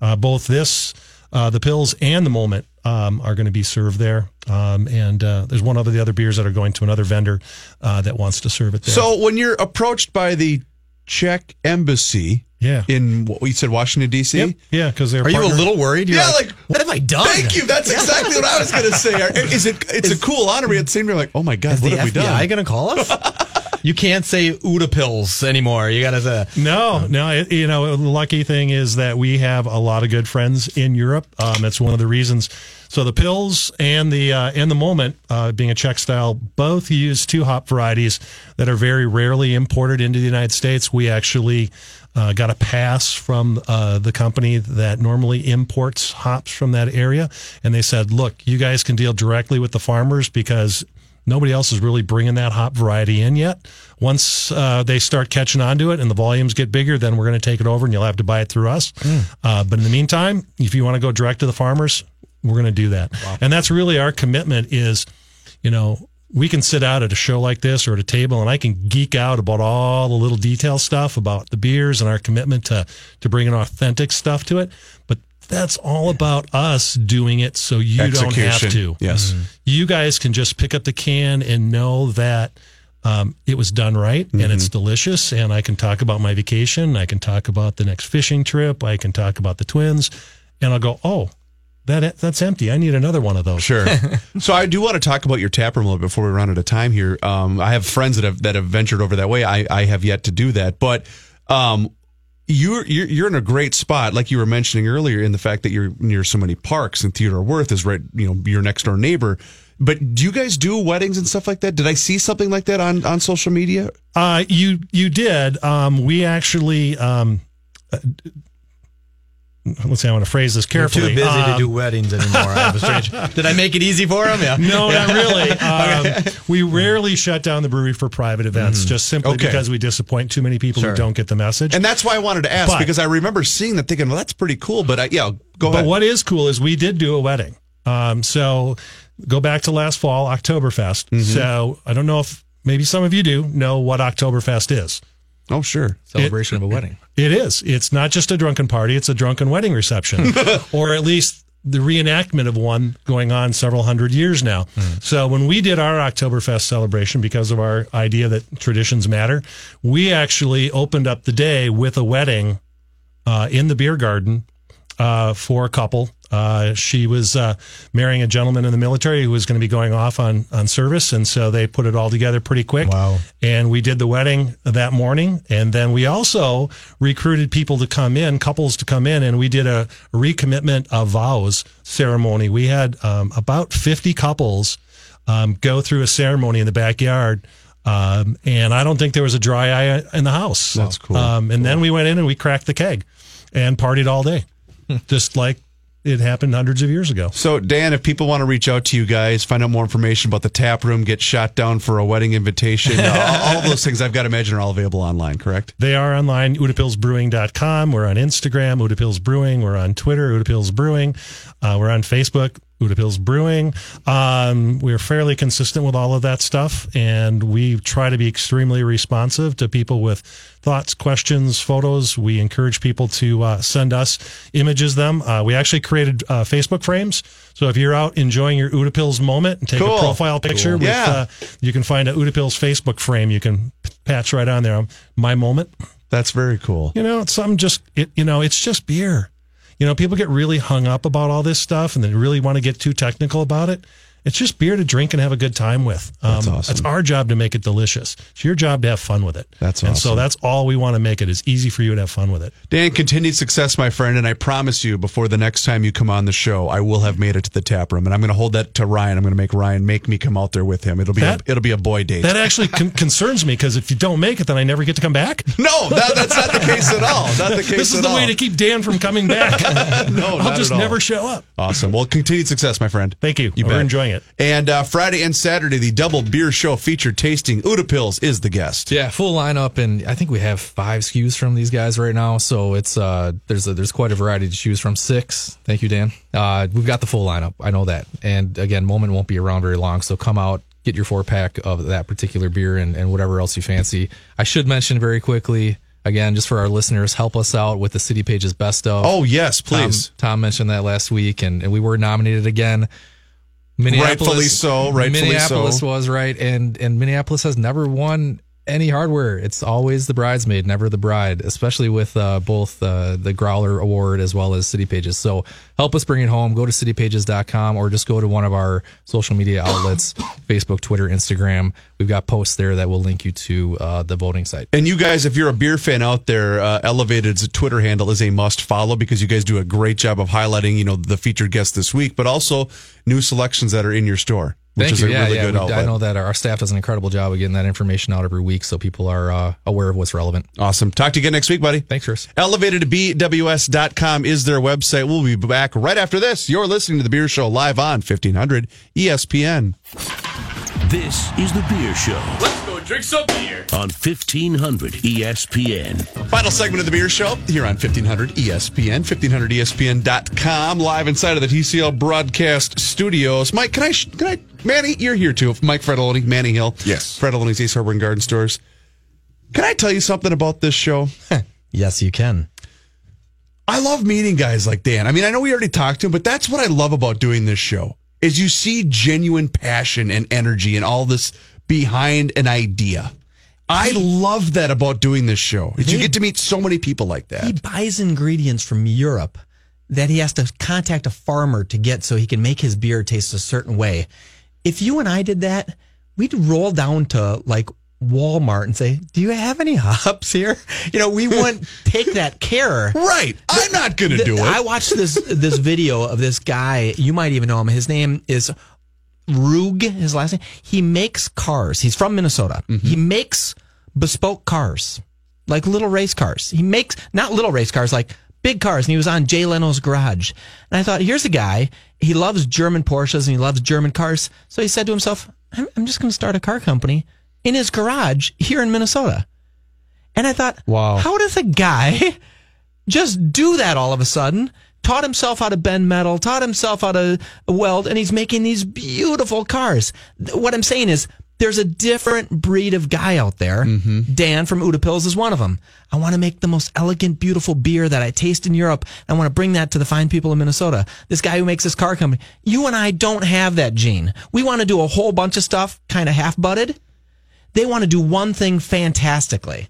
[0.01, 0.95] Uh, both this,
[1.35, 4.31] uh, the pills, and the moment um, are going to be served there.
[4.49, 7.41] Um, and uh, there's one of the other beers that are going to another vendor
[7.83, 8.95] uh, that wants to serve it there.
[8.95, 10.63] So, when you're approached by the
[11.07, 14.51] Czech embassy yeah, in what we said Washington D.C., Yep.
[14.71, 16.09] yeah, because they're Are you a little worried?
[16.09, 17.27] You're Yeah, like, what have I done?
[17.29, 17.67] Thank you.
[17.67, 19.13] That's exactly what I was going to say.
[19.55, 19.85] Is it?
[19.91, 20.67] It's a cool honor.
[20.67, 22.25] But at the same time, like, oh my god, Is what the have we done?
[22.25, 23.11] FBI going to call us?
[23.87, 25.89] you can't say Utepils anymore.
[25.89, 26.47] You got to say.
[26.57, 27.31] No, no.
[27.31, 30.77] It, you know, the lucky thing is that we have a lot of good friends
[30.77, 31.25] in Europe.
[31.39, 32.51] Um, that's one of the reasons.
[32.89, 36.91] So the pills and the uh, and the moment, uh, being a Czech style, both
[36.91, 38.19] use two hop varieties
[38.57, 40.93] that are very rarely imported into the United States.
[40.93, 41.71] We actually
[42.17, 47.31] uh, got a pass from uh, the company that normally imports hops from that area,
[47.63, 50.85] and they said, "Look, you guys can deal directly with the farmers because."
[51.27, 53.67] Nobody else is really bringing that hop variety in yet.
[54.01, 57.27] Once uh, they start catching on to it and the volumes get bigger, then we're
[57.27, 58.93] going to take it over and you'll have to buy it through us.
[59.43, 62.05] Uh, but in the meantime, if you want to go direct to the farmers,
[62.45, 63.13] we're going to do that.
[63.41, 65.05] And that's really our commitment is,
[65.63, 68.41] you know, we can sit out at a show like this or at a table
[68.41, 72.11] and I can geek out about all the little detail stuff about the beers and
[72.11, 72.85] our commitment to,
[73.21, 74.71] to bringing authentic stuff to it.
[75.07, 78.97] But that's all about us doing it so you don't have to.
[79.01, 79.35] Yes.
[79.65, 82.59] You guys can just pick up the can and know that
[83.05, 85.33] um, it was done right and it's delicious.
[85.33, 86.97] And I can talk about my vacation.
[86.97, 88.83] I can talk about the next fishing trip.
[88.83, 90.11] I can talk about the twins.
[90.61, 91.31] And I'll go, oh,
[91.87, 92.73] that that's empty.
[92.73, 93.63] I need another one of those.
[93.63, 93.87] Sure.
[94.39, 96.51] so I do want to talk about your tap room a little before we run
[96.51, 97.17] out of time here.
[97.23, 99.45] Um, I have friends that have that have ventured over that way.
[99.45, 101.07] I, I have yet to do that, but
[101.47, 101.95] um,
[102.47, 105.63] you're, you're you're in a great spot, like you were mentioning earlier, in the fact
[105.65, 108.85] that you're near so many parks and Theodore Wirth is right, you know, your next
[108.85, 109.39] door neighbor.
[109.79, 111.75] But do you guys do weddings and stuff like that?
[111.75, 113.91] Did I see something like that on on social media?
[114.15, 115.63] Uh, you you did.
[115.63, 116.97] Um, we actually.
[116.97, 117.41] Um,
[119.85, 120.09] let's see.
[120.09, 121.09] I want to phrase this You're carefully.
[121.11, 122.41] too busy to Um, do weddings anymore.
[122.41, 123.11] I have a strange.
[123.35, 124.41] Did I make it easy for him?
[124.41, 124.57] Yeah.
[124.59, 125.51] No, not really.
[125.67, 126.07] Um,
[126.49, 129.47] we rarely shut down the brewery for private events, just simply Okay.
[129.47, 130.91] because we disappoint too many people Sure.
[130.93, 131.75] who don't get the message.
[131.75, 134.17] And that's why I wanted to ask But- because I remember seeing that, thinking, well,
[134.17, 134.85] that's pretty cool.
[134.85, 135.87] But I, yeah, go but ahead.
[135.87, 137.57] what is cool is we did do a wedding.
[137.85, 138.77] Um, so
[139.27, 141.11] go back to last fall, Oktoberfest.
[141.11, 141.21] Mm-hmm.
[141.23, 145.01] So I don't know if maybe some of you do know what Oktoberfest is.
[145.51, 145.97] Oh, sure.
[146.05, 146.97] celebration of a wedding.
[147.17, 147.63] It is.
[147.63, 150.33] It's not just a drunken party, it's a drunken wedding reception,
[150.73, 154.67] or at least the reenactment of one going on several hundred years now.
[155.01, 159.43] So when we did our Oktoberfest celebration, because of our idea that traditions matter,
[159.83, 162.61] we actually opened up the day with a wedding
[163.27, 164.45] uh, in the beer garden
[165.01, 166.11] uh, for a couple.
[166.31, 167.55] Uh, she was uh,
[167.93, 170.67] marrying a gentleman in the military who was going to be going off on, on
[170.67, 171.13] service.
[171.13, 172.89] And so they put it all together pretty quick.
[172.89, 173.19] Wow.
[173.43, 175.43] And we did the wedding that morning.
[175.49, 179.49] And then we also recruited people to come in, couples to come in, and we
[179.49, 182.49] did a recommitment of vows ceremony.
[182.49, 184.79] We had um, about 50 couples
[185.29, 187.47] um, go through a ceremony in the backyard.
[187.85, 190.75] Um, and I don't think there was a dry eye in the house.
[190.75, 191.17] That's cool.
[191.17, 193.05] Um, and then we went in and we cracked the keg
[193.53, 194.45] and partied all day,
[195.07, 195.59] just like
[196.07, 197.31] it happened hundreds of years ago.
[197.33, 200.31] So, Dan, if people want to reach out to you guys, find out more information
[200.31, 204.01] about the tap room, get shot down for a wedding invitation, all, all those things
[204.01, 205.75] I've got to imagine are all available online, correct?
[205.79, 207.93] They are online, utepilsbrewing.com.
[207.93, 209.63] We're on Instagram, Utepils Brewing.
[209.63, 211.17] We're on Twitter, Utepils Brewing.
[211.63, 213.73] Uh, we're on Facebook, Utepils Brewing.
[214.07, 218.83] Um, we're fairly consistent with all of that stuff, and we try to be extremely
[218.85, 222.19] responsive to people with thoughts, questions, photos.
[222.19, 224.19] We encourage people to uh, send us
[224.53, 225.23] images them.
[225.23, 227.23] Uh, we actually created uh, Facebook frames.
[227.55, 229.97] So if you're out enjoying your Utepils moment and take Cool.
[229.97, 230.81] a profile picture Cool.
[230.81, 231.05] with, Yeah.
[231.09, 231.27] uh,
[231.61, 233.31] you can find a Utepils Facebook frame.
[233.31, 233.73] You can
[234.05, 234.87] patch right on there.
[235.17, 235.73] My moment.
[236.11, 236.93] That's very cool.
[236.95, 238.11] You know, it's something just it.
[238.15, 239.31] You know, it's just beer.
[239.79, 242.57] You know, people get really hung up about all this stuff, and they really want
[242.57, 243.85] to get too technical about it.
[244.25, 246.11] It's just beer to drink and have a good time with.
[246.21, 246.73] Um, That's awesome.
[246.73, 248.17] It's our job to make it delicious.
[248.33, 249.47] It's your job to have fun with it.
[249.61, 249.89] That's awesome.
[249.91, 252.11] And so that's all we want to make it as easy for you to have
[252.11, 252.53] fun with it.
[252.69, 256.11] Dan, continued success, my friend, and I promise you, before the next time you come
[256.11, 258.27] on the show, I will have made it to the tap room, and I'm going
[258.33, 259.17] to hold that to Ryan.
[259.17, 260.99] I'm going to make Ryan make me come out there with him.
[260.99, 262.23] It'll be That- a, it'll be a boy date.
[262.23, 264.97] That actually con- concerns me because if you don't make it, then I never get
[264.97, 265.47] to come back.
[265.57, 267.27] no, that, that's not case at all.
[267.39, 268.17] Not the case this is at the all.
[268.17, 269.61] way to keep Dan from coming back.
[270.11, 270.81] no, I'll not just at all.
[270.81, 271.45] never show up.
[271.59, 271.93] Awesome.
[271.93, 273.15] Well, continued success, my friend.
[273.21, 273.53] Thank you.
[273.57, 273.81] You We're bet.
[273.83, 274.23] enjoying it.
[274.39, 277.63] And uh, Friday and Saturday, the double beer show feature tasting.
[277.63, 278.91] Utepils is the guest.
[278.91, 282.39] Yeah, full lineup, and I think we have five SKUs from these guys right now.
[282.39, 284.97] So it's uh, there's a, there's quite a variety to choose from.
[284.97, 285.59] Six.
[285.65, 286.13] Thank you, Dan.
[286.35, 287.55] Uh, we've got the full lineup.
[287.61, 288.07] I know that.
[288.23, 291.59] And again, Moment won't be around very long, so come out, get your four pack
[291.65, 294.11] of that particular beer, and, and whatever else you fancy.
[294.39, 295.77] I should mention very quickly.
[296.07, 299.05] Again, just for our listeners, help us out with the City Pages Best of.
[299.05, 300.11] Oh, yes, please.
[300.11, 302.89] Tom, Tom mentioned that last week, and, and we were nominated again.
[303.77, 305.87] Rightfully so, rightfully Minneapolis so.
[305.87, 309.39] was right, and and Minneapolis has never won any hardware.
[309.39, 311.41] It's always the bridesmaid, never the bride.
[311.41, 315.19] Especially with uh, both uh, the Growler Award as well as City Pages.
[315.19, 315.45] So
[315.77, 316.55] help us bring it home.
[316.55, 320.15] Go to citypages.com or just go to one of our social media outlets:
[320.49, 321.73] Facebook, Twitter, Instagram.
[321.99, 324.69] We've got posts there that will link you to uh, the voting site.
[324.73, 328.21] And you guys, if you're a beer fan out there, uh, Elevated's Twitter handle is
[328.21, 331.17] a must follow because you guys do a great job of highlighting, you know, the
[331.17, 332.69] featured guests this week, but also
[333.07, 335.07] new selections that are in your store, which Thank is you.
[335.09, 335.43] a yeah, really yeah.
[335.47, 335.79] good we- outlet.
[335.79, 338.25] I know that our, our staff does an incredible job of getting that information out
[338.25, 340.47] every week, so people are uh, aware of what's relevant.
[340.59, 340.91] Awesome.
[340.91, 341.81] Talk to you again next week, buddy.
[341.81, 342.29] Thanks, Chris.
[342.37, 345.05] ElevatedBWS.com is their website.
[345.09, 346.49] We'll be back right after this.
[346.51, 349.75] You're listening to The Beer Show live on 1500 ESPN.
[350.91, 352.66] This is The Beer Show.
[352.89, 353.67] Let's go drink some beer.
[353.73, 356.29] On E 1500 ESPN.
[356.29, 361.41] Final segment of The Beer Show here on E 1500 ESPN, 1500ESPN.com, live inside of
[361.41, 363.53] the TCL broadcast studios.
[363.53, 365.55] Mike, can I, sh- can I, Manny, you're here too.
[365.63, 366.77] Mike Frattallone, Manny Hill.
[366.85, 367.19] Yes.
[367.19, 368.61] Frattallone's Ace Hardware and Garden Stores.
[369.53, 371.09] Can I tell you something about this show?
[371.73, 372.49] Yes, you can.
[373.69, 375.07] I love meeting guys like Dan.
[375.07, 377.19] I mean, I know we already talked to him, but that's what I love about
[377.19, 381.33] doing this show is you see genuine passion and energy and all this
[381.67, 383.13] behind an idea.
[383.69, 385.75] I love that about doing this show.
[385.77, 387.45] Is you get to meet so many people like that.
[387.45, 389.39] He buys ingredients from Europe
[389.91, 393.03] that he has to contact a farmer to get so he can make his beer
[393.03, 394.07] taste a certain way.
[394.65, 395.77] If you and I did that,
[396.17, 397.69] we'd roll down to like
[398.03, 400.57] Walmart and say, "Do you have any hops here?"
[400.93, 402.93] You know, we wouldn't take that care.
[402.95, 403.37] Right.
[403.49, 404.43] I'm not going to do it.
[404.43, 406.95] I watched this this video of this guy.
[406.97, 407.69] You might even know him.
[407.69, 408.53] His name is
[409.29, 409.83] Rug.
[409.83, 410.41] His last name.
[410.63, 411.81] He makes cars.
[411.81, 412.63] He's from Minnesota.
[412.69, 412.87] Mm-hmm.
[412.87, 413.55] He makes
[413.99, 415.01] bespoke cars,
[415.49, 416.51] like little race cars.
[416.51, 418.87] He makes not little race cars, like big cars.
[418.87, 420.33] And he was on Jay Leno's garage.
[420.71, 421.71] And I thought, here's a guy.
[422.01, 424.31] He loves German Porsches and he loves German cars.
[424.49, 427.07] So he said to himself, I'm, I'm just going to start a car company
[427.43, 429.27] in his garage here in Minnesota.
[430.15, 430.97] And I thought, Wow.
[430.99, 432.17] how does a guy
[432.89, 434.51] just do that all of a sudden?
[434.83, 437.19] Taught himself how to bend metal, taught himself how to
[437.49, 439.93] weld, and he's making these beautiful cars.
[440.33, 441.09] What I'm saying is,
[441.39, 443.65] There's a different breed of guy out there.
[443.65, 444.15] Mm-hmm.
[444.15, 445.59] Dan from Utepils is one of them.
[445.93, 448.87] I want to make the most elegant, beautiful beer that I taste in Europe.
[449.09, 450.87] I want to bring that to the fine people of Minnesota.
[451.09, 452.23] This guy who makes this car company.
[452.43, 454.15] You and I don't have that gene.
[454.33, 456.81] We want to do a whole bunch of stuff kind of half butted.
[457.53, 459.69] They want to do one thing fantastically.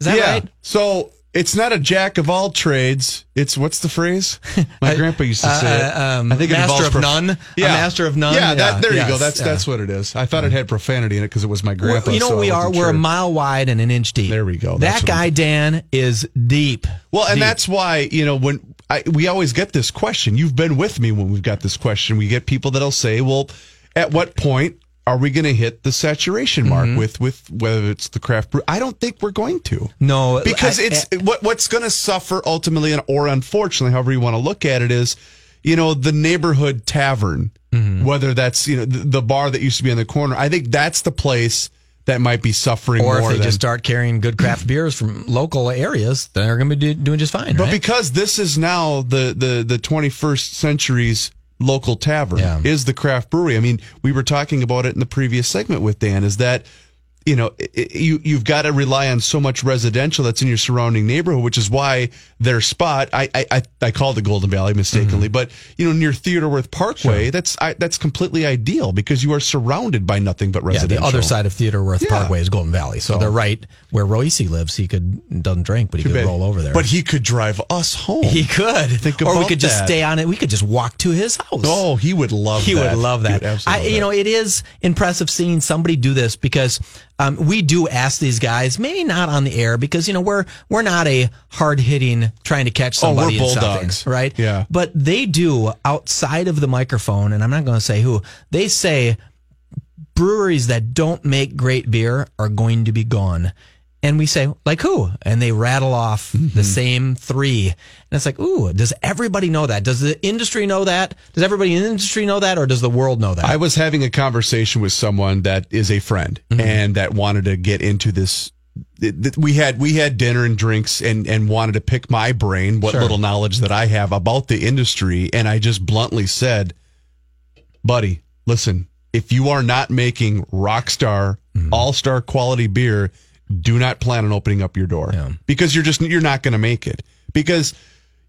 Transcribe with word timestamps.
Is 0.00 0.06
that 0.06 0.18
yeah. 0.18 0.32
right? 0.32 0.48
So 0.60 1.12
it's 1.32 1.54
not 1.54 1.72
a 1.72 1.78
jack 1.78 2.18
of 2.18 2.28
all 2.28 2.50
trades. 2.50 3.24
It's 3.36 3.56
what's 3.56 3.78
the 3.78 3.88
phrase? 3.88 4.40
My 4.82 4.94
grandpa 4.96 5.22
used 5.24 5.42
to 5.44 5.54
say 5.54 5.76
it. 5.76 5.82
Uh, 5.94 6.20
um, 6.20 6.28
master 6.28 6.44
involves 6.44 6.86
of 6.86 6.92
prof- 6.92 7.02
none? 7.02 7.30
A 7.30 7.60
master 7.60 8.06
of 8.06 8.16
none? 8.16 8.34
Yeah, 8.34 8.54
that, 8.54 8.74
Yeah, 8.74 8.80
there 8.80 8.90
you 8.92 8.96
yes, 8.98 9.08
go. 9.10 9.18
That's 9.18 9.38
yeah. 9.38 9.44
that's 9.46 9.66
what 9.66 9.78
it 9.80 9.90
is. 9.90 10.16
I 10.16 10.26
thought 10.26 10.44
it 10.44 10.52
had 10.52 10.66
profanity 10.68 11.16
in 11.18 11.22
it 11.22 11.28
because 11.28 11.44
it 11.44 11.48
was 11.48 11.62
my 11.62 11.74
grandpa. 11.74 12.06
We're- 12.06 12.14
you 12.14 12.20
know 12.20 12.30
so 12.30 12.38
we 12.40 12.50
are? 12.50 12.62
wasn't 12.68 12.76
We're 12.76 12.82
sure. 12.84 12.90
a 12.90 12.94
mile 12.98 13.32
wide 13.32 13.68
and 13.68 13.80
an 13.80 13.90
inch 13.90 14.12
deep. 14.12 14.30
There 14.30 14.44
we 14.44 14.56
go. 14.56 14.72
That 14.72 14.80
That's 14.80 15.02
what 15.02 15.06
guy, 15.08 15.30
Dan, 15.30 15.84
is 15.92 16.28
deep. 16.46 16.86
Well, 17.12 17.24
and 17.26 17.36
Deep. 17.36 17.40
that's 17.40 17.68
why 17.68 18.08
you 18.10 18.24
know 18.24 18.36
when 18.36 18.74
I, 18.88 19.04
we 19.12 19.28
always 19.28 19.52
get 19.52 19.72
this 19.72 19.90
question. 19.92 20.36
You've 20.36 20.56
been 20.56 20.76
with 20.76 20.98
me 20.98 21.12
when 21.12 21.30
we've 21.30 21.42
got 21.42 21.60
this 21.60 21.76
question. 21.76 22.16
We 22.16 22.26
get 22.26 22.46
people 22.46 22.72
that'll 22.72 22.90
say, 22.90 23.20
"Well, 23.20 23.48
at 23.94 24.10
what 24.12 24.34
point 24.36 24.79
are 25.06 25.16
we 25.16 25.30
going 25.30 25.44
to 25.44 25.54
hit 25.54 25.82
the 25.82 25.92
saturation 25.92 26.68
mark 26.68 26.86
Mm-hmm. 26.86 26.98
with 26.98 27.20
with 27.20 27.50
whether 27.50 27.90
it's 27.90 28.08
the 28.08 28.20
craft 28.20 28.50
brew?" 28.50 28.62
I 28.68 28.78
don't 28.78 28.98
think 29.00 29.22
we're 29.22 29.30
going 29.32 29.60
to. 29.60 29.88
No, 29.98 30.40
because 30.44 30.78
I- 30.78 30.84
it's 30.84 31.06
what 31.22 31.42
what's 31.42 31.68
going 31.68 31.84
to 31.84 31.90
suffer 31.90 32.42
ultimately, 32.46 32.92
and 32.92 33.02
or 33.08 33.26
unfortunately, 33.26 33.92
however 33.92 34.12
you 34.12 34.20
want 34.20 34.34
to 34.34 34.38
look 34.42 34.64
at 34.64 34.82
it, 34.82 34.90
is 34.90 35.16
you 35.62 35.76
know 35.76 35.94
the 35.94 36.12
neighborhood 36.12 36.86
tavern, 36.86 37.50
Mm-hmm. 37.72 38.04
whether 38.04 38.34
that's 38.34 38.66
you 38.66 38.76
know 38.76 38.84
the, 38.84 38.98
the 38.98 39.22
bar 39.22 39.48
that 39.50 39.60
used 39.62 39.76
to 39.78 39.84
be 39.84 39.90
in 39.90 39.96
the 39.96 40.04
corner. 40.04 40.34
I 40.36 40.48
think 40.48 40.70
that's 40.70 41.02
the 41.02 41.12
place 41.12 41.70
that 42.06 42.20
might 42.20 42.42
be 42.42 42.50
suffering 42.50 43.02
more. 43.02 43.18
or 43.18 43.20
if 43.20 43.28
they 43.28 43.34
than 43.34 43.42
just 43.44 43.56
start 43.60 43.82
carrying 43.84 44.20
good 44.20 44.36
craft 44.36 44.66
beers 44.66 44.96
from 44.96 45.24
local 45.26 45.70
areas, 45.70 46.28
they're 46.32 46.56
going 46.56 46.68
to 46.70 46.74
be 46.76 46.94
do, 46.94 47.00
doing 47.00 47.18
just 47.20 47.30
fine. 47.32 47.56
But 47.56 47.64
right? 47.64 47.70
because 47.72 48.10
this 48.12 48.38
is 48.40 48.58
now 48.58 49.02
the 49.02 49.34
the 49.36 49.62
the 49.64 49.78
21st 49.78 50.52
century's 50.52 51.30
local 51.60 51.94
tavern 51.96 52.38
Yeah. 52.38 52.60
is 52.64 52.86
the 52.86 52.94
craft 52.94 53.30
brewery. 53.30 53.56
I 53.56 53.60
mean, 53.60 53.80
we 54.02 54.10
were 54.12 54.22
talking 54.22 54.62
about 54.62 54.86
it 54.86 54.94
in 54.94 55.00
the 55.00 55.06
previous 55.06 55.46
segment 55.46 55.82
with 55.82 55.98
Dan. 55.98 56.24
Is 56.24 56.38
that 56.38 56.64
you 57.26 57.36
know 57.36 57.52
it, 57.58 57.94
you 57.94 58.20
you've 58.24 58.44
got 58.44 58.62
to 58.62 58.72
rely 58.72 59.08
on 59.10 59.20
so 59.20 59.38
much 59.38 59.62
residential 59.62 60.24
that's 60.24 60.40
in 60.42 60.48
your 60.48 60.56
surrounding 60.56 61.06
neighborhood, 61.06 61.42
which 61.44 61.58
is 61.58 61.68
why 61.70 62.08
their 62.38 62.60
spot 62.60 63.10
I 63.12 63.28
I 63.34 63.62
I, 63.82 63.90
called 63.90 64.16
it 64.18 64.22
Golden 64.24 64.48
Valley 64.50 64.72
mistakenly, 64.74 65.26
mm-hmm. 65.28 65.32
but 65.32 65.50
you 65.76 65.86
know 65.86 65.92
near 65.92 66.12
Theodore 66.12 66.48
Wirth 66.48 66.70
Parkway, 66.70 67.30
that's 67.30 67.56
I, 67.60 67.74
that's 67.74 67.98
completely 67.98 68.46
ideal 68.46 68.92
because 68.92 69.22
you 69.22 69.32
are 69.34 69.40
surrounded 69.40 70.06
by 70.06 70.18
nothing 70.18 70.50
but 70.50 70.62
yeah, 70.62 70.68
residential. 70.68 71.02
the 71.02 71.06
other 71.08 71.22
side 71.22 71.44
of 71.46 71.52
Theodore 71.52 71.84
Wirth 71.84 72.02
Yeah. 72.02 72.08
Parkway 72.08 72.40
is 72.40 72.48
Golden 72.48 72.72
Valley, 72.72 73.00
so, 73.00 73.18
they're 73.18 73.30
right 73.30 73.64
where 73.90 74.06
Royce 74.06 74.40
lives. 74.40 74.76
He 74.76 74.88
could 74.88 75.42
doesn't 75.42 75.64
drink, 75.64 75.90
but 75.90 76.00
he 76.00 76.04
could 76.04 76.14
bad. 76.14 76.24
roll 76.26 76.42
over 76.42 76.62
there. 76.62 76.72
But 76.72 76.86
he 76.86 77.02
could 77.02 77.22
drive 77.22 77.60
us 77.68 77.94
home. 77.94 78.22
he 78.24 78.44
could, 78.44 78.88
Think 79.00 79.20
or 79.22 79.38
we 79.38 79.46
could 79.46 79.60
just 79.60 79.80
that. 79.80 79.86
stay 79.88 80.02
on 80.02 80.18
it. 80.18 80.26
We 80.26 80.36
could 80.36 80.50
just 80.50 80.62
walk 80.62 80.96
to 80.98 81.10
his 81.10 81.36
house. 81.36 81.62
Oh, 81.64 81.96
he 81.96 82.14
would 82.14 82.32
love 82.32 82.62
he 82.62 82.74
that. 82.74 82.94
would 82.94 83.02
love 83.02 83.20
He 83.22 83.28
that. 83.28 83.42
would 83.42 83.48
absolutely 83.50 83.72
I, 83.72 83.76
love 83.82 83.86
you 83.92 83.94
that. 83.96 84.00
know, 84.00 84.12
it 84.12 84.26
is 84.26 84.62
impressive 84.80 85.28
seeing 85.28 85.60
somebody 85.60 85.96
do 85.96 86.14
this 86.14 86.36
because 86.36 86.80
um, 87.20 87.36
we 87.36 87.60
do 87.60 87.86
ask 87.86 88.18
these 88.18 88.38
guys, 88.38 88.78
maybe 88.78 89.04
not 89.04 89.28
on 89.28 89.44
the 89.44 89.54
air, 89.54 89.76
because 89.76 90.08
you 90.08 90.14
know 90.14 90.20
we're 90.22 90.46
we're 90.70 90.82
not 90.82 91.06
a 91.06 91.28
hard 91.50 91.78
hitting 91.78 92.32
trying 92.44 92.64
to 92.64 92.70
catch 92.70 93.02
Oh, 93.04 93.12
we're 93.14 93.16
somebody 93.28 93.38
in 93.38 93.48
something, 93.50 93.70
bulldogs. 93.70 94.06
right? 94.06 94.32
Yeah. 94.38 94.64
But 94.70 94.90
they 94.94 95.26
do 95.26 95.72
outside 95.84 96.48
of 96.48 96.60
the 96.60 96.66
microphone, 96.68 97.32
and 97.32 97.44
I'm 97.44 97.50
not 97.50 97.64
going 97.66 97.76
to 97.76 97.84
say 97.84 98.00
who. 98.00 98.22
They 98.50 98.68
say 98.68 99.18
breweries 100.14 100.66
that 100.68 100.94
don't 100.94 101.24
make 101.24 101.56
great 101.56 101.90
beer 101.90 102.26
are 102.38 102.48
going 102.48 102.84
to 102.86 102.92
be 102.92 103.04
gone. 103.04 103.52
And 104.02 104.16
we 104.18 104.24
say, 104.24 104.50
like 104.64 104.80
who? 104.80 105.10
And 105.22 105.42
they 105.42 105.52
rattle 105.52 105.92
off 105.92 106.32
Mm-hmm. 106.32 106.56
the 106.56 106.64
same 106.64 107.14
three. 107.14 107.68
And 107.68 107.76
it's 108.16 108.24
like, 108.24 108.38
ooh, 108.40 108.72
does 108.72 108.92
everybody 109.02 109.50
know 109.50 109.66
that? 109.66 109.82
Does 109.84 110.00
the 110.00 110.20
industry 110.26 110.66
know 110.66 110.84
that? 110.84 111.14
Does 111.34 111.42
everybody 111.42 111.74
in 111.74 111.82
the 111.82 111.88
industry 111.90 112.24
know 112.24 112.40
that? 112.40 112.56
Or 112.58 112.66
does 112.66 112.80
the 112.80 112.88
world 112.90 113.20
know 113.20 113.34
that? 113.34 113.44
I 113.44 113.56
was 113.56 113.74
having 113.74 114.02
a 114.02 114.08
conversation 114.10 114.80
with 114.80 114.92
someone 114.92 115.42
that 115.42 115.66
is 115.70 115.90
a 115.90 115.98
friend 116.00 116.40
Mm-hmm. 116.50 116.60
and 116.60 116.94
that 116.94 117.12
wanted 117.14 117.44
to 117.44 117.56
get 117.58 117.82
into 117.82 118.10
this. 118.10 118.52
th- 119.00 119.14
th- 119.22 119.36
We 119.36 119.52
had 119.54 119.78
we 119.78 119.94
had 119.94 120.16
dinner 120.16 120.44
and 120.46 120.56
drinks 120.56 121.02
and 121.02 121.26
and 121.26 121.48
wanted 121.48 121.72
to 121.72 121.80
pick 121.82 122.10
my 122.10 122.32
brain, 122.32 122.80
what 122.80 122.92
Sure. 122.92 123.02
little 123.02 123.18
knowledge 123.18 123.58
that 123.58 123.70
I 123.72 123.84
have 123.86 124.12
about 124.12 124.48
the 124.48 124.66
industry, 124.66 125.28
and 125.34 125.46
I 125.46 125.58
just 125.58 125.84
bluntly 125.84 126.26
said, 126.26 126.72
"Buddy, 127.84 128.20
listen, 128.46 128.88
if 129.12 129.32
you 129.32 129.48
are 129.50 129.62
not 129.62 129.90
making 129.90 130.46
rock 130.50 130.88
star, 130.90 131.38
Mm-hmm. 131.56 131.74
all 131.74 131.92
star 131.92 132.20
quality 132.22 132.68
beer, 132.68 133.10
do 133.60 133.78
not 133.78 134.00
plan 134.00 134.24
on 134.24 134.32
opening 134.32 134.62
up 134.62 134.76
your 134.76 134.86
door 134.86 135.10
Yeah. 135.12 135.32
because 135.46 135.74
you're 135.74 135.84
just 135.84 136.00
you're 136.00 136.20
not 136.20 136.42
going 136.42 136.52
to 136.52 136.58
make 136.58 136.86
it 136.86 137.02
because." 137.32 137.74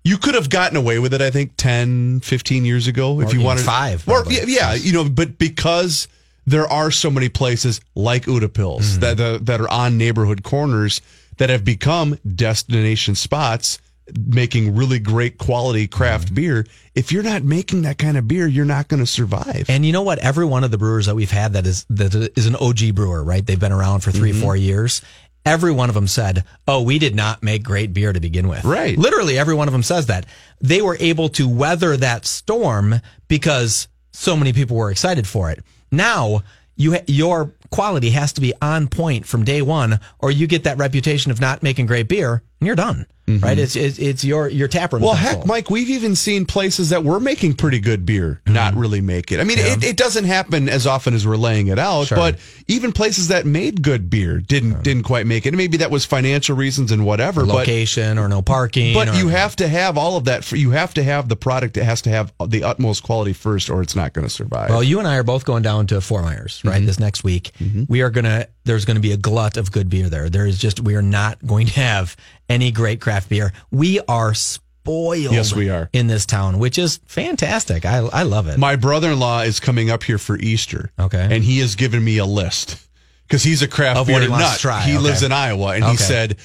You 0.04 0.18
could 0.18 0.34
have 0.34 0.50
gotten 0.50 0.78
away 0.78 0.98
with 0.98 1.14
it, 1.14 1.22
I 1.22 1.30
think, 1.30 1.52
10, 1.58 2.22
15 2.22 2.66
years 2.66 2.88
ago 2.88 3.22
if 3.22 3.36
you 3.36 3.42
wanted 3.42 3.64
five, 3.64 4.04
Or, 4.10 4.24
yeah, 4.28 4.46
yeah, 4.48 4.74
you 4.74 4.94
know, 4.94 5.08
but 5.08 5.38
because 5.38 6.08
there 6.48 6.66
are 6.66 6.90
so 6.90 7.12
many 7.12 7.30
places 7.30 7.80
like 7.94 8.26
Utepils 8.26 8.80
Mm-hmm. 8.82 9.00
that 9.02 9.18
that 9.18 9.46
that 9.46 9.62
are 9.62 9.70
on 9.70 10.00
neighborhood 10.00 10.42
corners 10.42 11.02
that 11.38 11.52
have 11.52 11.64
become 11.64 12.18
destination 12.36 13.14
spots, 13.14 13.78
making 14.18 14.76
really 14.76 15.00
great 15.00 15.38
quality 15.38 15.88
craft 15.88 16.28
Mm-hmm. 16.28 16.36
beer. 16.36 16.66
If 16.96 17.12
you're 17.12 17.24
not 17.24 17.44
making 17.44 17.84
that 17.84 17.98
kind 17.98 18.18
of 18.18 18.28
beer, 18.28 18.48
you're 18.48 18.66
not 18.66 18.88
going 18.88 19.00
to 19.00 19.06
survive. 19.08 19.66
And 19.70 19.86
you 19.86 19.92
know 19.94 20.02
what? 20.02 20.20
Every 20.20 20.46
one 20.46 20.64
of 20.64 20.72
the 20.72 20.78
brewers 20.78 21.06
that 21.06 21.16
we've 21.16 21.32
had 21.32 21.54
that 21.54 21.66
is 21.66 21.86
that 21.90 22.14
is 22.38 22.48
an 22.48 22.56
OG 22.56 22.96
brewer, 22.96 23.24
right? 23.24 23.46
They've 23.46 23.60
been 23.60 23.72
around 23.72 24.02
for 24.02 24.12
3 24.12 24.32
Mm-hmm. 24.32 24.42
four 24.42 24.56
years. 24.56 25.02
Every 25.44 25.72
one 25.72 25.90
of 25.90 25.96
them 25.96 26.06
said, 26.08 26.44
"Oh, 26.68 26.84
we 26.84 27.00
did 27.00 27.16
not 27.16 27.42
make 27.42 27.64
great 27.64 27.94
beer 27.94 28.14
to 28.14 28.20
begin 28.20 28.48
with." 28.48 28.64
Right. 28.64 28.96
Literally, 28.96 29.40
every 29.40 29.56
one 29.56 29.68
of 29.68 29.72
them 29.72 29.82
says 29.82 30.06
that 30.06 30.28
they 30.60 30.84
were 30.84 30.98
able 31.00 31.30
to 31.30 31.50
weather 31.50 31.98
that 31.98 32.28
storm 32.28 33.02
because 33.28 33.88
so 34.12 34.36
many 34.38 34.54
people 34.54 34.78
were 34.78 34.92
excited 34.92 35.26
for 35.26 35.50
it. 35.50 35.64
Now 35.92 36.44
you 36.76 36.94
ha- 36.94 37.04
your 37.08 37.54
quality 37.72 38.12
has 38.12 38.34
to 38.34 38.42
be 38.42 38.54
on 38.62 38.88
point 38.88 39.26
from 39.26 39.44
day 39.44 39.62
one, 39.62 40.00
or 40.20 40.30
you 40.32 40.46
get 40.48 40.64
that 40.66 40.78
reputation 40.78 41.32
of 41.32 41.42
not 41.42 41.64
making 41.64 41.88
great 41.88 42.08
beer, 42.08 42.44
and 42.60 42.68
you're 42.68 42.76
done. 42.76 43.06
Right? 43.28 43.58
It's, 43.58 43.78
it's 43.78 43.98
it's 43.98 44.26
your 44.26 44.50
your 44.50 44.68
tap 44.68 44.92
room. 44.92 45.04
Mm-hmm. 45.04 45.06
Well, 45.06 45.16
heck. 45.16 45.46
Mike, 45.46 45.70
we've 45.70 45.90
even 45.90 46.18
seen 46.18 46.46
places 46.46 46.90
that 46.90 47.06
were 47.06 47.18
making 47.18 47.54
pretty 47.54 47.80
good 47.80 48.06
beer 48.06 48.42
Mm-hmm. 48.44 48.54
not 48.54 48.74
really 48.76 49.00
make 49.00 49.32
it. 49.32 49.40
I 49.40 49.46
mean, 49.46 49.58
it, 49.58 49.82
it 49.86 49.96
doesn't 49.96 50.26
happen 50.26 50.68
as 50.68 50.86
often 50.86 51.14
as 51.14 51.26
we're 51.26 51.38
laying 51.38 51.68
it 51.68 51.80
out, 51.80 52.08
Sure. 52.08 52.18
but 52.18 52.40
even 52.68 52.92
places 52.92 53.30
that 53.30 53.46
made 53.46 53.82
good 53.84 54.10
beer 54.10 54.40
didn't 54.42 54.84
didn't 54.84 55.04
quite 55.04 55.26
make 55.28 55.46
it. 55.46 55.50
And 55.50 55.58
maybe 55.58 55.78
that 55.78 55.92
was 55.92 56.04
financial 56.04 56.58
reasons 56.58 56.92
and 56.92 57.06
whatever. 57.06 57.46
but 57.46 57.54
location 57.54 58.18
or 58.18 58.28
no 58.28 58.42
parking. 58.42 58.94
But 58.94 59.08
or- 59.10 59.14
you 59.14 59.30
have 59.30 59.56
to 59.58 59.68
have 59.70 59.98
all 59.98 60.18
of 60.18 60.26
that. 60.26 60.44
For, 60.44 60.58
you 60.58 60.72
have 60.72 60.94
to 60.96 61.04
have 61.04 61.30
the 61.30 61.38
product. 61.38 61.78
It 61.78 61.86
has 61.86 62.02
to 62.02 62.10
have 62.10 62.34
the 62.46 62.66
utmost 62.66 63.02
quality 63.04 63.32
first, 63.32 63.70
or 63.70 63.82
it's 63.82 63.96
not 63.96 64.12
going 64.12 64.28
to 64.28 64.34
survive. 64.34 64.72
Well, 64.72 64.84
you 64.84 65.00
and 65.00 65.08
I 65.08 65.16
are 65.16 65.24
both 65.24 65.46
going 65.46 65.64
down 65.64 65.88
to 65.88 66.02
Fort 66.02 66.26
Myers, 66.26 66.62
right? 66.66 66.78
Mm-hmm. 66.78 66.86
This 66.88 67.00
next 67.00 67.24
week. 67.24 67.52
Mm-hmm. 67.62 67.84
We 67.88 68.02
are 68.02 68.10
going 68.10 68.26
to, 68.26 68.48
there's 68.64 68.86
going 68.86 68.96
to 68.96 69.02
be 69.02 69.12
a 69.12 69.18
glut 69.18 69.58
of 69.58 69.72
good 69.72 69.90
beer 69.90 70.10
there. 70.10 70.30
There 70.30 70.46
is 70.46 70.58
just, 70.58 70.80
we 70.80 70.96
are 70.96 71.02
not 71.02 71.46
going 71.46 71.68
to 71.68 71.74
have 71.74 72.16
any 72.50 72.72
great 72.72 73.02
craft 73.02 73.30
beer. 73.30 73.54
We 73.72 74.00
are 74.08 74.34
spoiled. 74.34 75.34
Yes, 75.34 75.54
we 75.54 75.70
are. 75.70 75.90
In 75.94 76.08
this 76.08 76.26
town, 76.26 76.60
which 76.60 76.78
is 76.78 77.00
fantastic. 77.06 77.86
I, 77.86 77.98
I 77.98 78.24
love 78.24 78.48
it. 78.48 78.58
My 78.58 78.76
brother-in-law 78.76 79.42
is 79.42 79.60
coming 79.60 79.90
up 79.90 80.04
here 80.04 80.18
for 80.18 80.38
Easter. 80.38 80.92
Okay. 81.00 81.28
and 81.32 81.44
he 81.44 81.60
has 81.60 81.76
given 81.76 82.04
me 82.04 82.18
a 82.18 82.26
list 82.26 82.88
because 83.28 83.44
he's 83.44 83.62
a 83.62 83.68
craft 83.68 84.00
Of 84.00 84.08
beer 84.08 84.22
he 84.22 84.28
nut. 84.28 84.60
He 84.60 84.70
okay. 84.70 84.98
lives 84.98 85.24
in 85.24 85.32
Iowa, 85.32 85.76
and 85.76 85.86
he 85.86 85.98
said. 85.98 86.38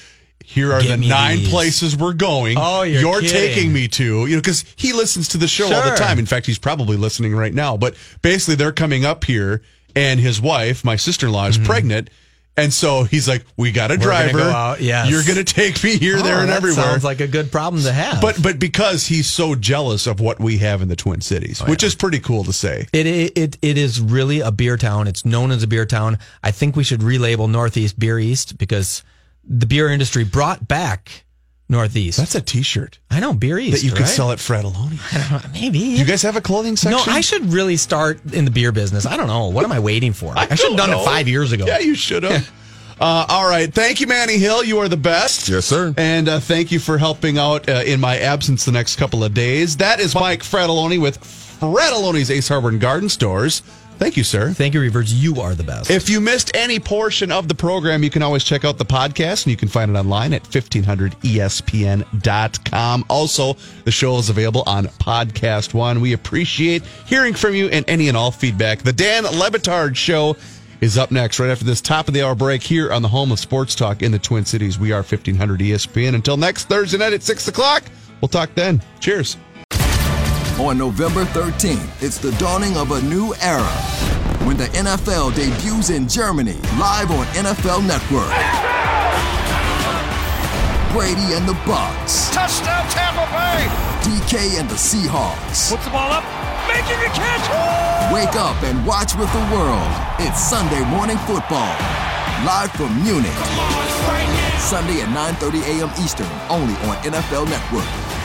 Here 0.45 0.71
are 0.71 0.81
Give 0.81 0.97
the 0.97 1.07
nine 1.09 1.39
these." 1.39 1.49
places 1.49 1.97
we're 1.97 2.13
going. 2.13 2.55
Oh, 2.57 2.83
you're 2.83 3.19
kidding. 3.19 3.29
taking 3.29 3.73
me 3.73 3.89
to, 3.89 4.25
you 4.27 4.35
know, 4.35 4.41
because 4.41 4.63
he 4.77 4.93
listens 4.93 5.27
to 5.29 5.37
the 5.37 5.47
show 5.47 5.65
all 5.65 5.89
the 5.89 5.97
time. 5.97 6.19
In 6.19 6.25
fact, 6.25 6.45
he's 6.45 6.59
probably 6.59 6.95
listening 6.95 7.35
right 7.35 7.53
now. 7.53 7.75
But 7.75 7.97
basically, 8.21 8.55
they're 8.55 8.71
coming 8.71 9.03
up 9.03 9.25
here, 9.25 9.61
and 9.97 10.19
his 10.19 10.39
wife, 10.39 10.83
my 10.85 10.95
sister 10.95 11.27
in 11.27 11.33
law, 11.33 11.47
is 11.47 11.57
pregnant. 11.57 12.09
And 12.59 12.73
so 12.73 13.03
he's 13.03 13.27
like, 13.27 13.45
We 13.55 13.71
got 13.71 13.91
a 13.91 13.93
Mm-hmm. 13.95 14.01
We're 14.01 14.07
driver. 14.07 14.37
go 14.39 14.75
yes. 14.79 15.09
You're 15.11 15.23
going 15.23 15.37
to 15.37 15.43
take 15.43 15.83
me 15.83 15.95
here, 15.97 16.17
Oh, 16.17 16.23
there, 16.23 16.39
and 16.39 16.49
everywhere. 16.49 16.85
Sounds 16.85 17.03
like 17.03 17.19
a 17.19 17.27
good 17.27 17.51
problem 17.51 17.83
to 17.83 17.91
have. 17.91 18.19
But 18.19 18.41
but 18.41 18.57
because 18.57 19.05
he's 19.05 19.29
so 19.29 19.53
jealous 19.53 20.07
of 20.07 20.19
what 20.19 20.39
we 20.39 20.57
have 20.57 20.81
in 20.81 20.87
the 20.87 20.95
Twin 20.95 21.21
Cities, 21.21 21.59
which 21.61 21.83
is 21.83 21.93
pretty 21.93 22.19
cool 22.19 22.43
to 22.45 22.53
say. 22.53 22.87
It 22.93 23.05
it 23.05 23.57
it 23.61 23.77
is 23.77 24.01
really 24.01 24.39
a 24.39 24.51
beer 24.51 24.75
town. 24.75 25.07
It's 25.07 25.23
known 25.23 25.51
as 25.51 25.61
a 25.61 25.67
beer 25.67 25.85
town. 25.85 26.17
I 26.43 26.49
think 26.51 26.75
we 26.75 26.83
should 26.83 27.01
relabel 27.01 27.47
Northeast 27.47 27.99
Beer 27.99 28.17
East 28.17 28.57
because 28.57 29.03
the 29.43 29.67
beer 29.67 29.89
industry 29.89 30.23
brought 30.23 30.67
back 30.67 31.25
Northeast. 31.69 32.17
That's 32.17 32.35
a 32.35 32.41
T-shirt 32.41 32.99
I 33.11 33.19
know 33.19 33.33
beer 33.33 33.59
East 33.59 33.81
that 33.81 33.83
you 33.83 33.91
could 33.91 34.01
right? 34.01 34.09
sell 34.09 34.31
at 34.31 34.39
Frattallone. 34.39 35.51
Maybe 35.53 35.79
Do 35.79 35.85
you 35.85 36.05
guys 36.05 36.21
have 36.21 36.35
a 36.35 36.41
clothing 36.41 36.77
section? 36.77 36.99
No, 37.05 37.13
I 37.13 37.21
should 37.21 37.51
really 37.51 37.77
start 37.77 38.33
in 38.33 38.45
the 38.45 38.51
beer 38.51 38.71
business. 38.71 39.05
I 39.05 39.17
don't 39.17 39.27
know. 39.27 39.49
What 39.49 39.65
am 39.65 39.71
I 39.71 39.79
waiting 39.79 40.13
for? 40.13 40.33
I, 40.37 40.55
should 40.55 40.69
have 40.69 40.77
done 40.77 40.89
don't 40.89 41.01
it 41.01 41.05
five 41.05 41.27
years 41.27 41.51
ago. 41.51 41.65
Yeah, 41.65 41.79
you 41.79 41.95
should 41.95 42.23
have. 42.23 42.49
Uh, 42.99 43.25
all 43.29 43.47
right. 43.47 43.71
Thank 43.71 43.99
you, 43.99 44.07
Manny 44.07 44.37
Hill. 44.37 44.63
You 44.63 44.79
are 44.79 44.87
the 44.87 44.97
best. 44.97 45.47
Yes, 45.49 45.65
sir. 45.65 45.93
And 45.97 46.27
uh, 46.27 46.39
thank 46.39 46.71
you 46.71 46.79
for 46.79 46.97
helping 46.97 47.37
out 47.37 47.69
uh, 47.69 47.83
in 47.85 47.99
my 47.99 48.17
absence 48.17 48.65
the 48.65 48.71
next 48.71 48.95
couple 48.95 49.23
of 49.23 49.35
days. 49.35 49.77
That 49.77 49.99
is 49.99 50.15
Mike 50.15 50.41
Frattallone 50.41 50.99
with 50.99 51.19
Frattallone's 51.21 52.31
Ace 52.31 52.47
Hardware 52.47 52.71
and 52.71 52.81
Garden 52.81 53.09
Stores. 53.09 53.61
Thank 53.97 54.15
you, 54.15 54.23
sir. 54.23 54.53
Thank 54.53 54.73
you, 54.73 54.81
Reuvers. 54.81 55.13
You 55.13 55.41
are 55.41 55.55
the 55.55 55.63
best. 55.63 55.89
If 55.89 56.09
you 56.09 56.21
missed 56.21 56.55
any 56.55 56.79
portion 56.79 57.31
of 57.31 57.47
the 57.47 57.55
program, 57.55 58.03
you 58.03 58.09
can 58.09 58.21
always 58.21 58.43
check 58.43 58.63
out 58.63 58.77
the 58.77 58.85
podcast 58.85 59.45
and 59.45 59.51
you 59.51 59.57
can 59.57 59.67
find 59.67 59.89
it 59.89 59.99
online 59.99 60.33
at 60.33 60.43
E 60.43 60.59
1500ESPN.com. 60.59 63.05
Also, 63.09 63.57
the 63.85 63.91
show 63.91 64.17
is 64.17 64.29
available 64.29 64.63
on 64.67 64.85
Podcast 64.85 65.73
One. 65.73 66.01
We 66.01 66.13
appreciate 66.13 66.83
hearing 67.05 67.33
from 67.33 67.55
you 67.55 67.67
and 67.69 67.83
any 67.89 68.07
and 68.07 68.15
all 68.15 68.31
feedback. 68.31 68.83
The 68.83 68.93
Dan 68.93 69.23
Le 69.23 69.49
Batard 69.49 69.95
Show 69.95 70.37
is 70.81 70.97
up 70.97 71.09
next 71.11 71.39
right 71.39 71.49
after 71.49 71.65
this 71.65 71.81
top 71.81 72.07
of 72.07 72.13
the 72.13 72.21
hour 72.21 72.35
break 72.35 72.61
here 72.61 72.93
on 72.93 73.01
the 73.01 73.07
home 73.07 73.31
of 73.31 73.39
sports 73.39 73.73
talk 73.73 74.03
in 74.03 74.11
the 74.11 74.19
Twin 74.19 74.45
Cities. 74.45 74.77
We 74.77 74.91
are 74.91 75.01
1500 75.01 75.59
ESPN. 75.59 76.13
Until 76.13 76.37
next 76.37 76.65
Thursday 76.65 76.99
night 76.99 77.13
at 77.13 77.23
6 77.23 77.47
o'clock, 77.47 77.83
we'll 78.21 78.29
talk 78.29 78.53
then. 78.53 78.79
Cheers. 78.99 79.37
On 80.59 80.75
November 80.75 81.23
13th, 81.23 82.01
it's 82.01 82.17
the 82.17 82.31
dawning 82.41 82.75
of 82.77 82.89
a 82.89 82.99
new 83.03 83.31
era 83.41 83.77
when 84.41 84.57
the 84.57 84.65
NFL 84.73 85.35
debuts 85.35 85.91
in 85.91 86.09
Germany 86.09 86.57
live 86.81 87.11
on 87.11 87.27
NFL 87.37 87.85
Network. 87.85 88.33
Brady 90.89 91.37
and 91.37 91.47
the 91.47 91.53
Bucks. 91.61 92.33
Touchdown 92.33 92.89
Tampa 92.89 93.29
Bay! 93.29 93.69
DK 94.01 94.59
and 94.59 94.67
the 94.67 94.73
Seahawks. 94.73 95.69
Puts 95.69 95.85
the 95.85 95.91
ball 95.91 96.09
up, 96.09 96.25
making 96.65 96.97
a 97.05 97.11
catch! 97.13 97.45
Wake 98.11 98.33
up 98.33 98.57
and 98.63 98.83
watch 98.83 99.13
with 99.13 99.31
the 99.33 99.45
world. 99.53 99.93
It's 100.17 100.41
Sunday 100.41 100.83
morning 100.89 101.17
football. 101.29 101.69
Live 102.49 102.71
from 102.71 102.89
Munich. 103.03 103.29
Sunday 104.57 105.05
at 105.05 105.09
9:30 105.13 105.61
a.m. 105.77 105.91
Eastern, 106.01 106.25
only 106.49 106.73
on 106.89 106.97
NFL 107.05 107.45
Network. 107.45 108.16